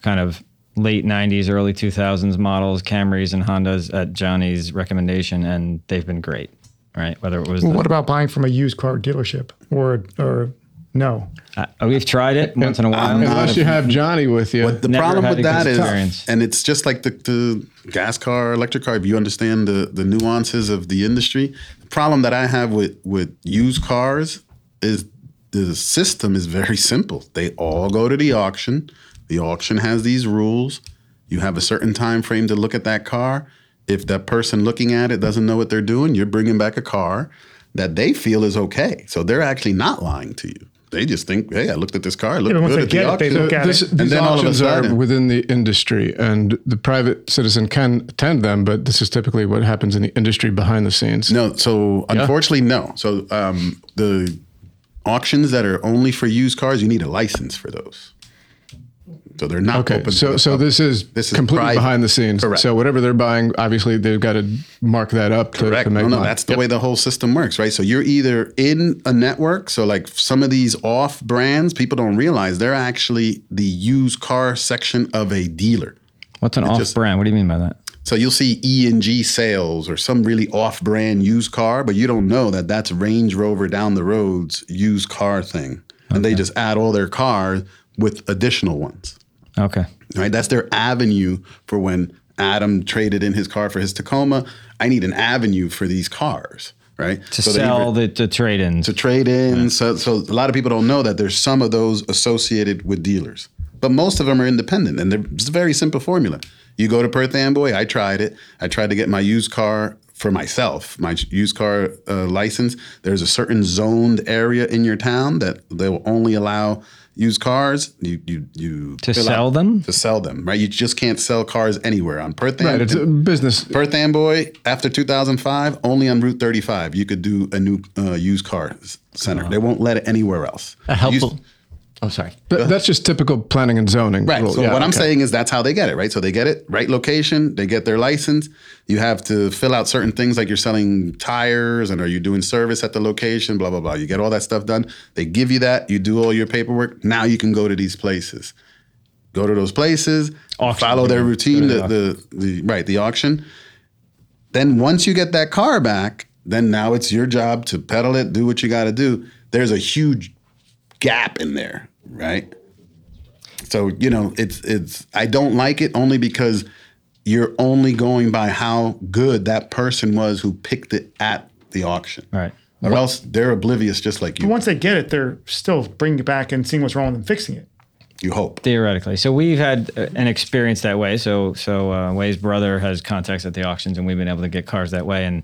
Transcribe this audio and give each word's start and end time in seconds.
kind 0.01 0.19
of 0.19 0.43
late 0.75 1.05
'90s, 1.05 1.49
early 1.49 1.73
2000s 1.73 2.37
models, 2.37 2.81
Camrys 2.81 3.33
and 3.33 3.43
Hondas 3.43 3.93
at 3.93 4.13
Johnny's 4.13 4.73
recommendation, 4.73 5.45
and 5.45 5.81
they've 5.87 6.05
been 6.05 6.21
great. 6.21 6.49
Right, 6.97 7.21
whether 7.21 7.39
it 7.39 7.47
was 7.47 7.61
Well, 7.61 7.71
the- 7.71 7.77
what 7.77 7.85
about 7.85 8.07
buying 8.07 8.27
from 8.27 8.43
a 8.45 8.47
used 8.47 8.77
car 8.77 8.97
dealership 8.97 9.51
or 9.69 10.03
or 10.17 10.51
no? 10.93 11.29
uh, 11.55 11.65
we've 11.81 12.03
tried 12.05 12.35
it 12.35 12.57
once 12.57 12.79
in 12.79 12.85
a 12.85 12.89
while. 12.89 13.15
Unless 13.15 13.55
you 13.55 13.63
have 13.63 13.87
Johnny 13.87 14.25
with 14.27 14.53
you. 14.55 14.63
But 14.63 14.81
the 14.81 14.87
Never 14.87 15.03
problem 15.03 15.23
with 15.29 15.33
a 15.33 15.35
good 15.43 15.45
that 15.45 15.67
is, 15.67 15.77
experience. 15.77 16.27
and 16.27 16.41
it's 16.41 16.63
just 16.63 16.85
like 16.87 17.03
the, 17.03 17.11
the 17.11 17.65
gas 17.91 18.17
car, 18.17 18.53
electric 18.53 18.83
car. 18.83 18.95
If 18.95 19.05
you 19.05 19.15
understand 19.17 19.67
the 19.67 19.89
the 19.93 20.03
nuances 20.03 20.69
of 20.69 20.87
the 20.87 21.05
industry, 21.05 21.53
the 21.79 21.87
problem 21.87 22.23
that 22.23 22.33
I 22.33 22.47
have 22.47 22.71
with 22.71 22.97
with 23.05 23.35
used 23.43 23.83
cars 23.83 24.43
is 24.81 25.05
the 25.51 25.75
system 25.75 26.35
is 26.35 26.47
very 26.47 26.77
simple. 26.77 27.23
They 27.33 27.51
all 27.51 27.89
go 27.89 28.09
to 28.09 28.17
the 28.17 28.33
auction. 28.33 28.89
The 29.29 29.39
auction 29.39 29.77
has 29.77 30.03
these 30.03 30.27
rules. 30.27 30.81
You 31.29 31.39
have 31.39 31.55
a 31.55 31.61
certain 31.61 31.93
time 31.93 32.21
frame 32.21 32.47
to 32.47 32.55
look 32.55 32.75
at 32.75 32.83
that 32.83 33.05
car. 33.05 33.47
If 33.87 34.05
that 34.07 34.25
person 34.27 34.63
looking 34.65 34.91
at 34.93 35.11
it 35.11 35.19
doesn't 35.19 35.45
know 35.45 35.55
what 35.57 35.69
they're 35.69 35.81
doing, 35.81 36.13
you're 36.15 36.25
bringing 36.25 36.57
back 36.57 36.75
a 36.77 36.81
car 36.81 37.29
that 37.73 37.95
they 37.95 38.13
feel 38.13 38.43
is 38.43 38.57
okay. 38.57 39.05
So 39.07 39.23
they're 39.23 39.41
actually 39.41 39.73
not 39.73 40.03
lying 40.03 40.33
to 40.35 40.47
you. 40.49 40.67
They 40.91 41.05
just 41.05 41.27
think, 41.27 41.53
hey, 41.53 41.69
I 41.69 41.75
looked 41.75 41.95
at 41.95 42.01
this 42.01 42.15
car. 42.15 42.37
It 42.37 42.41
looked 42.41 42.55
Yeah, 42.59 42.67
good 42.67 42.79
at 42.79 42.89
get 42.89 42.89
the 42.89 43.13
it, 43.13 43.17
they 43.19 43.27
auction. 43.29 43.41
look 43.43 43.53
at 43.53 43.65
this, 43.67 43.81
it. 43.83 43.95
these 43.95 44.09
then 44.09 44.23
all 44.23 44.39
of 44.39 44.45
a 44.45 44.47
auctions 44.49 44.61
are 44.63 44.95
within 44.95 45.27
the 45.27 45.41
industry, 45.41 46.15
and 46.17 46.57
the 46.65 46.77
private 46.77 47.29
citizen 47.29 47.67
can 47.67 48.07
attend 48.09 48.41
them. 48.43 48.63
But 48.65 48.85
this 48.85 48.99
is 48.99 49.07
typically 49.07 49.45
what 49.45 49.61
happens 49.63 49.95
in 49.95 50.01
the 50.01 50.15
industry 50.15 50.49
behind 50.49 50.87
the 50.87 50.91
scenes. 50.91 51.31
No, 51.31 51.53
so 51.53 52.07
unfortunately, 52.09 52.61
no. 52.61 52.91
So 52.95 53.27
um, 53.29 53.79
the 53.97 54.35
auctions 55.05 55.51
that 55.51 55.63
are 55.63 55.83
only 55.85 56.11
for 56.11 56.25
used 56.25 56.57
cars, 56.57 56.81
you 56.81 56.87
need 56.87 57.03
a 57.03 57.07
license 57.07 57.55
for 57.55 57.69
those. 57.69 58.13
So 59.39 59.47
they're 59.47 59.61
not 59.61 59.77
Okay, 59.79 59.95
open. 60.01 60.11
so 60.11 60.35
so 60.35 60.51
public. 60.51 60.67
this 60.67 60.79
is 60.81 61.07
This 61.11 61.27
is 61.31 61.33
completely 61.33 61.63
private. 61.63 61.79
behind 61.79 62.03
the 62.03 62.09
scenes. 62.09 62.43
Correct. 62.43 62.61
So 62.61 62.75
whatever 62.75 62.99
they're 62.99 63.13
buying, 63.13 63.53
obviously 63.57 63.97
they've 63.97 64.19
got 64.19 64.33
to 64.33 64.57
mark 64.81 65.11
that 65.11 65.31
up 65.31 65.53
to, 65.53 65.59
Correct. 65.69 65.85
to 65.85 65.89
make 65.89 66.03
no, 66.03 66.09
no, 66.09 66.15
money. 66.17 66.27
that's 66.27 66.43
the 66.43 66.57
way 66.57 66.67
the 66.67 66.79
whole 66.79 66.97
system 66.97 67.33
works, 67.33 67.57
right? 67.57 67.71
So 67.71 67.81
you're 67.81 68.01
either 68.03 68.53
in 68.57 69.01
a 69.05 69.13
network. 69.13 69.69
So 69.69 69.85
like 69.85 70.09
some 70.09 70.43
of 70.43 70.49
these 70.49 70.75
off 70.83 71.21
brands, 71.21 71.73
people 71.73 71.95
don't 71.95 72.17
realize 72.17 72.57
they're 72.59 72.73
actually 72.73 73.41
the 73.49 73.63
used 73.63 74.19
car 74.19 74.57
section 74.57 75.09
of 75.13 75.31
a 75.31 75.47
dealer. 75.47 75.95
What's 76.41 76.57
an 76.57 76.65
just- 76.77 76.91
off-brand? 76.91 77.17
What 77.17 77.23
do 77.23 77.29
you 77.29 77.35
mean 77.35 77.47
by 77.47 77.57
that? 77.59 77.77
So 78.03 78.15
you'll 78.15 78.31
see 78.31 78.59
E 78.63 78.87
and 78.89 79.01
G 79.01 79.23
sales 79.23 79.87
or 79.89 79.95
some 79.95 80.23
really 80.23 80.47
off-brand 80.49 81.23
used 81.23 81.51
car, 81.51 81.83
but 81.85 81.95
you 81.95 82.07
don't 82.07 82.27
know 82.27 82.49
that 82.49 82.67
that's 82.67 82.91
Range 82.91 83.33
Rover 83.35 83.67
down 83.67 83.93
the 83.93 84.03
road's 84.03 84.63
used 84.67 85.09
car 85.09 85.43
thing, 85.43 85.81
and 86.09 86.25
they 86.25 86.33
just 86.33 86.51
add 86.57 86.75
all 86.77 86.91
their 86.91 87.07
cars 87.07 87.63
with 87.97 88.27
additional 88.27 88.79
ones. 88.79 89.19
Okay. 89.59 89.85
Right, 90.15 90.31
that's 90.31 90.47
their 90.47 90.67
avenue 90.71 91.37
for 91.67 91.77
when 91.77 92.17
Adam 92.37 92.83
traded 92.83 93.21
in 93.23 93.33
his 93.33 93.47
car 93.47 93.69
for 93.69 93.79
his 93.79 93.93
Tacoma. 93.93 94.45
I 94.79 94.87
need 94.89 95.03
an 95.03 95.13
avenue 95.13 95.69
for 95.69 95.85
these 95.87 96.07
cars, 96.07 96.73
right? 96.97 97.23
To 97.31 97.41
So 97.41 97.51
sell 97.51 97.89
either- 97.89 98.07
the, 98.07 98.13
the 98.23 98.27
trade-ins. 98.27 98.85
to 98.87 98.93
trade 98.93 99.27
in. 99.27 99.69
So, 99.69 99.95
so 99.97 100.13
a 100.13 100.33
lot 100.33 100.49
of 100.49 100.55
people 100.55 100.69
don't 100.69 100.87
know 100.87 101.03
that 101.03 101.17
there's 101.17 101.37
some 101.37 101.61
of 101.61 101.71
those 101.71 102.03
associated 102.09 102.85
with 102.85 103.03
dealers, 103.03 103.49
but 103.81 103.91
most 103.91 104.19
of 104.19 104.25
them 104.25 104.41
are 104.41 104.47
independent, 104.47 104.99
and 104.99 105.11
they're, 105.11 105.23
it's 105.33 105.49
a 105.49 105.51
very 105.51 105.73
simple 105.73 105.99
formula. 105.99 106.39
You 106.77 106.87
go 106.87 107.01
to 107.03 107.09
Perth 107.09 107.35
Amboy. 107.35 107.73
I 107.75 107.83
tried 107.85 108.21
it. 108.21 108.35
I 108.61 108.69
tried 108.69 108.89
to 108.89 108.95
get 108.95 109.09
my 109.09 109.19
used 109.19 109.51
car 109.51 109.97
for 110.13 110.31
myself, 110.31 110.97
my 110.97 111.15
used 111.29 111.55
car 111.57 111.89
uh, 112.07 112.25
license. 112.25 112.75
There's 113.03 113.21
a 113.21 113.27
certain 113.27 113.63
zoned 113.63 114.21
area 114.27 114.65
in 114.67 114.85
your 114.85 114.95
town 114.95 115.39
that 115.39 115.59
they 115.69 115.89
will 115.89 116.03
only 116.05 116.33
allow 116.35 116.83
used 117.19 117.41
cars. 117.41 117.93
You 118.01 118.21
you 118.25 118.47
you 118.55 118.97
To 119.01 119.13
sell 119.13 119.51
them? 119.51 119.83
to 119.83 119.91
sell 119.93 120.21
them, 120.21 120.45
right? 120.47 120.59
You 120.59 120.67
just 120.67 120.95
can't 120.97 121.19
sell 121.19 121.43
cars 121.43 121.77
anywhere 121.83 122.19
on 122.21 122.33
Perth. 122.33 122.61
Right. 122.61 122.81
It's 122.81 122.95
a 122.95 123.05
business. 123.05 123.63
Perth 123.65 123.93
Amboy 123.93 124.51
after 124.65 124.89
2005, 124.89 125.79
only 125.83 126.07
on 126.09 126.21
Route 126.21 126.39
35, 126.39 126.95
you 126.95 127.05
could 127.05 127.21
do 127.21 127.49
a 127.51 127.59
new 127.59 127.81
uh, 127.97 128.13
used 128.13 128.45
car 128.45 128.75
center. 129.13 129.47
They 129.49 129.57
won't 129.57 129.79
let 129.81 129.97
it 129.97 130.07
anywhere 130.07 130.45
else. 130.45 130.75
A 130.87 130.95
helpful. 130.95 131.31
Used- 131.31 131.43
I'm 132.01 132.09
sorry. 132.09 132.31
Th- 132.49 132.67
that's 132.67 132.85
just 132.85 133.05
typical 133.05 133.41
planning 133.41 133.77
and 133.77 133.89
zoning. 133.89 134.25
Right. 134.25 134.41
rule. 134.41 134.53
So 134.53 134.61
Yeah, 134.61 134.71
what 134.71 134.81
I'm 134.81 134.93
saying 134.93 135.19
is 135.19 135.31
that's 135.31 135.51
how 135.51 135.61
they 135.61 135.73
get 135.73 135.89
it, 135.89 135.97
right? 135.97 136.11
So 136.11 136.21
they 136.21 136.31
get 136.31 136.47
it 136.47 136.65
right 136.69 136.89
location, 136.89 137.55
they 137.55 137.65
get 137.65 137.83
their 137.85 137.97
license. 137.97 138.47
You 138.87 138.99
have 138.99 139.21
to 139.25 139.51
fill 139.51 139.75
out 139.75 139.87
certain 139.87 140.13
things 140.13 140.37
like 140.37 140.47
you're 140.47 140.57
selling 140.57 141.13
tires 141.15 141.89
and 141.89 141.99
are 141.99 142.07
you 142.07 142.19
doing 142.21 142.41
service 142.41 142.83
at 142.83 142.93
the 142.93 143.01
location, 143.01 143.57
blah 143.57 143.69
blah 143.69 143.81
blah. 143.81 143.93
You 143.95 144.07
get 144.07 144.19
all 144.19 144.29
that 144.29 144.43
stuff 144.43 144.65
done. 144.65 144.85
They 145.15 145.25
give 145.25 145.51
you 145.51 145.59
that, 145.59 145.89
you 145.89 145.99
do 145.99 146.23
all 146.23 146.31
your 146.31 146.47
paperwork. 146.47 147.03
Now 147.03 147.23
you 147.25 147.37
can 147.37 147.51
go 147.51 147.67
to 147.67 147.75
these 147.75 147.95
places. 147.95 148.53
Go 149.33 149.45
to 149.45 149.53
those 149.53 149.71
places, 149.71 150.31
Auction. 150.57 150.79
follow 150.87 151.05
their 151.05 151.23
routine, 151.23 151.67
Go 151.67 151.87
the, 151.87 152.23
the 152.31 152.37
the 152.37 152.61
right, 152.63 152.85
the 152.85 152.97
auction. 152.97 153.45
Then 154.53 154.79
once 154.79 155.05
you 155.05 155.13
get 155.13 155.33
that 155.33 155.51
car 155.51 155.79
back, 155.79 156.27
then 156.45 156.71
now 156.71 156.93
it's 156.93 157.11
your 157.11 157.27
job 157.27 157.65
to 157.65 157.77
pedal 157.77 158.15
it, 158.15 158.33
do 158.33 158.45
what 158.45 158.63
you 158.63 158.69
got 158.69 158.85
to 158.85 158.91
do. 158.91 159.27
There's 159.51 159.71
a 159.71 159.77
huge 159.77 160.33
gap 160.99 161.39
in 161.39 161.53
there, 161.53 161.89
right? 162.09 162.53
So 163.63 163.89
you 163.99 164.09
know, 164.09 164.33
it's 164.37 164.61
it's. 164.61 165.05
I 165.13 165.25
don't 165.25 165.55
like 165.55 165.81
it 165.81 165.91
only 165.95 166.17
because 166.17 166.65
you're 167.25 167.53
only 167.59 167.93
going 167.93 168.31
by 168.31 168.49
how 168.49 168.97
good 169.11 169.45
that 169.45 169.71
person 169.71 170.15
was 170.15 170.41
who 170.41 170.53
picked 170.53 170.93
it 170.93 171.13
at 171.19 171.49
the 171.71 171.83
auction. 171.83 172.25
Right. 172.31 172.53
Or 172.81 172.93
else 172.93 173.19
they're 173.19 173.51
oblivious, 173.51 173.99
just 173.99 174.21
like 174.21 174.39
you. 174.39 174.47
Once 174.47 174.63
they 174.65 174.73
get 174.73 174.95
it, 174.95 175.09
they're 175.09 175.37
still 175.45 175.83
bringing 175.83 176.19
it 176.19 176.25
back 176.25 176.53
and 176.53 176.65
seeing 176.65 176.81
what's 176.81 176.95
wrong 176.95 177.07
with 177.07 177.15
them, 177.15 177.23
fixing 177.23 177.57
it. 177.57 177.67
You 178.21 178.31
hope. 178.31 178.61
theoretically. 178.61 179.15
So 179.15 179.31
we've 179.31 179.57
had 179.57 179.91
uh, 179.97 180.07
an 180.15 180.27
experience 180.27 180.81
that 180.81 180.99
way. 180.99 181.15
So 181.17 181.53
so 181.53 181.93
uh, 181.93 182.13
Way's 182.13 182.35
brother 182.35 182.79
has 182.79 182.99
contacts 183.01 183.45
at 183.45 183.53
the 183.53 183.63
auctions, 183.63 183.97
and 183.97 184.05
we've 184.05 184.17
been 184.17 184.27
able 184.27 184.41
to 184.41 184.49
get 184.49 184.65
cars 184.65 184.91
that 184.91 185.05
way. 185.05 185.25
And 185.25 185.43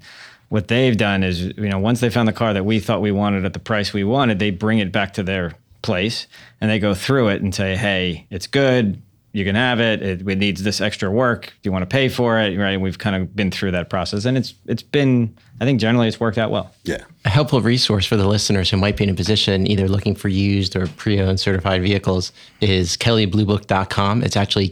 what 0.55 0.69
they've 0.69 0.95
done 0.95 1.21
is, 1.21 1.41
you 1.41 1.67
know, 1.67 1.79
once 1.79 1.99
they 1.99 2.09
found 2.09 2.29
the 2.29 2.33
car 2.33 2.53
that 2.53 2.63
we 2.63 2.79
thought 2.79 3.01
we 3.01 3.11
wanted 3.11 3.43
at 3.43 3.51
the 3.51 3.59
price 3.59 3.91
we 3.91 4.05
wanted, 4.05 4.39
they 4.39 4.51
bring 4.51 4.79
it 4.79 4.89
back 4.89 5.11
to 5.11 5.21
their 5.21 5.53
place 5.81 6.27
and 6.61 6.71
they 6.71 6.79
go 6.79 6.93
through 6.93 7.27
it 7.27 7.41
and 7.41 7.53
say, 7.53 7.75
"Hey, 7.75 8.25
it's 8.29 8.47
good. 8.47 9.01
You 9.33 9.43
can 9.43 9.55
have 9.55 9.81
it. 9.81 10.01
It, 10.01 10.25
it 10.25 10.37
needs 10.37 10.63
this 10.63 10.79
extra 10.79 11.11
work. 11.11 11.47
Do 11.47 11.67
you 11.67 11.73
want 11.73 11.81
to 11.81 11.93
pay 11.93 12.07
for 12.07 12.39
it?" 12.39 12.57
Right? 12.57 12.71
And 12.71 12.81
we've 12.81 12.97
kind 12.97 13.17
of 13.17 13.35
been 13.35 13.51
through 13.51 13.71
that 13.71 13.89
process, 13.89 14.23
and 14.23 14.37
it's 14.37 14.53
it's 14.65 14.81
been. 14.81 15.35
I 15.59 15.65
think 15.65 15.81
generally 15.81 16.07
it's 16.07 16.21
worked 16.21 16.37
out 16.37 16.51
well. 16.51 16.71
Yeah. 16.85 17.03
A 17.25 17.29
helpful 17.29 17.59
resource 17.59 18.05
for 18.05 18.15
the 18.15 18.27
listeners 18.27 18.69
who 18.69 18.77
might 18.77 18.95
be 18.95 19.03
in 19.03 19.09
a 19.09 19.13
position 19.13 19.67
either 19.67 19.89
looking 19.89 20.15
for 20.15 20.29
used 20.29 20.77
or 20.77 20.87
pre-owned 20.87 21.41
certified 21.41 21.81
vehicles 21.81 22.31
is 22.61 22.95
kellybluebook.com. 22.95 24.23
It's 24.23 24.37
actually 24.37 24.69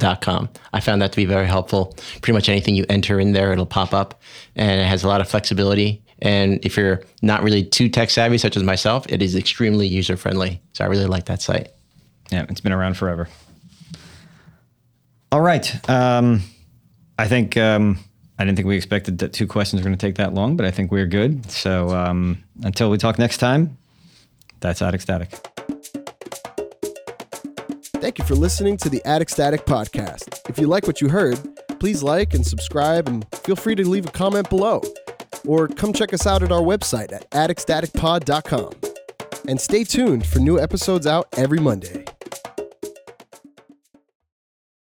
kbb.com. 0.00 0.48
I 0.72 0.80
found 0.80 1.02
that 1.02 1.12
to 1.12 1.16
be 1.16 1.24
very 1.24 1.46
helpful. 1.46 1.94
Pretty 2.22 2.32
much 2.32 2.48
anything 2.48 2.74
you 2.74 2.84
enter 2.88 3.20
in 3.20 3.32
there, 3.32 3.52
it'll 3.52 3.66
pop 3.66 3.92
up 3.92 4.20
and 4.56 4.80
it 4.80 4.84
has 4.84 5.04
a 5.04 5.08
lot 5.08 5.20
of 5.20 5.28
flexibility. 5.28 6.02
And 6.22 6.64
if 6.64 6.76
you're 6.76 7.02
not 7.22 7.42
really 7.42 7.64
too 7.64 7.88
tech 7.88 8.10
savvy, 8.10 8.38
such 8.38 8.56
as 8.56 8.62
myself, 8.62 9.06
it 9.08 9.22
is 9.22 9.34
extremely 9.34 9.86
user 9.86 10.16
friendly. 10.16 10.60
So 10.72 10.84
I 10.84 10.88
really 10.88 11.06
like 11.06 11.26
that 11.26 11.40
site. 11.40 11.68
Yeah, 12.30 12.46
it's 12.48 12.60
been 12.60 12.72
around 12.72 12.96
forever. 12.96 13.28
All 15.32 15.40
right. 15.40 15.88
Um, 15.88 16.42
I 17.18 17.26
think 17.28 17.56
um, 17.56 17.98
I 18.38 18.44
didn't 18.44 18.56
think 18.56 18.68
we 18.68 18.76
expected 18.76 19.18
that 19.18 19.32
two 19.32 19.46
questions 19.46 19.80
were 19.80 19.86
going 19.86 19.96
to 19.96 20.06
take 20.06 20.16
that 20.16 20.34
long, 20.34 20.56
but 20.56 20.66
I 20.66 20.70
think 20.70 20.90
we're 20.90 21.06
good. 21.06 21.50
So 21.50 21.90
um, 21.90 22.42
until 22.62 22.90
we 22.90 22.98
talk 22.98 23.18
next 23.18 23.38
time, 23.38 23.76
that's 24.60 24.82
Attic 24.82 25.00
Static. 25.00 25.49
Thank 28.10 28.18
you 28.18 28.24
for 28.24 28.34
listening 28.34 28.76
to 28.78 28.88
the 28.88 29.00
Attic 29.04 29.28
Static 29.28 29.66
podcast. 29.66 30.40
If 30.48 30.58
you 30.58 30.66
like 30.66 30.88
what 30.88 31.00
you 31.00 31.08
heard, 31.08 31.38
please 31.78 32.02
like 32.02 32.34
and 32.34 32.44
subscribe 32.44 33.06
and 33.06 33.24
feel 33.44 33.54
free 33.54 33.76
to 33.76 33.88
leave 33.88 34.04
a 34.04 34.10
comment 34.10 34.50
below. 34.50 34.82
Or 35.46 35.68
come 35.68 35.92
check 35.92 36.12
us 36.12 36.26
out 36.26 36.42
at 36.42 36.50
our 36.50 36.60
website 36.60 37.12
at 37.12 37.30
atticstaticpod.com. 37.30 38.72
And 39.46 39.60
stay 39.60 39.84
tuned 39.84 40.26
for 40.26 40.40
new 40.40 40.58
episodes 40.58 41.06
out 41.06 41.28
every 41.36 41.60
Monday. 41.60 42.04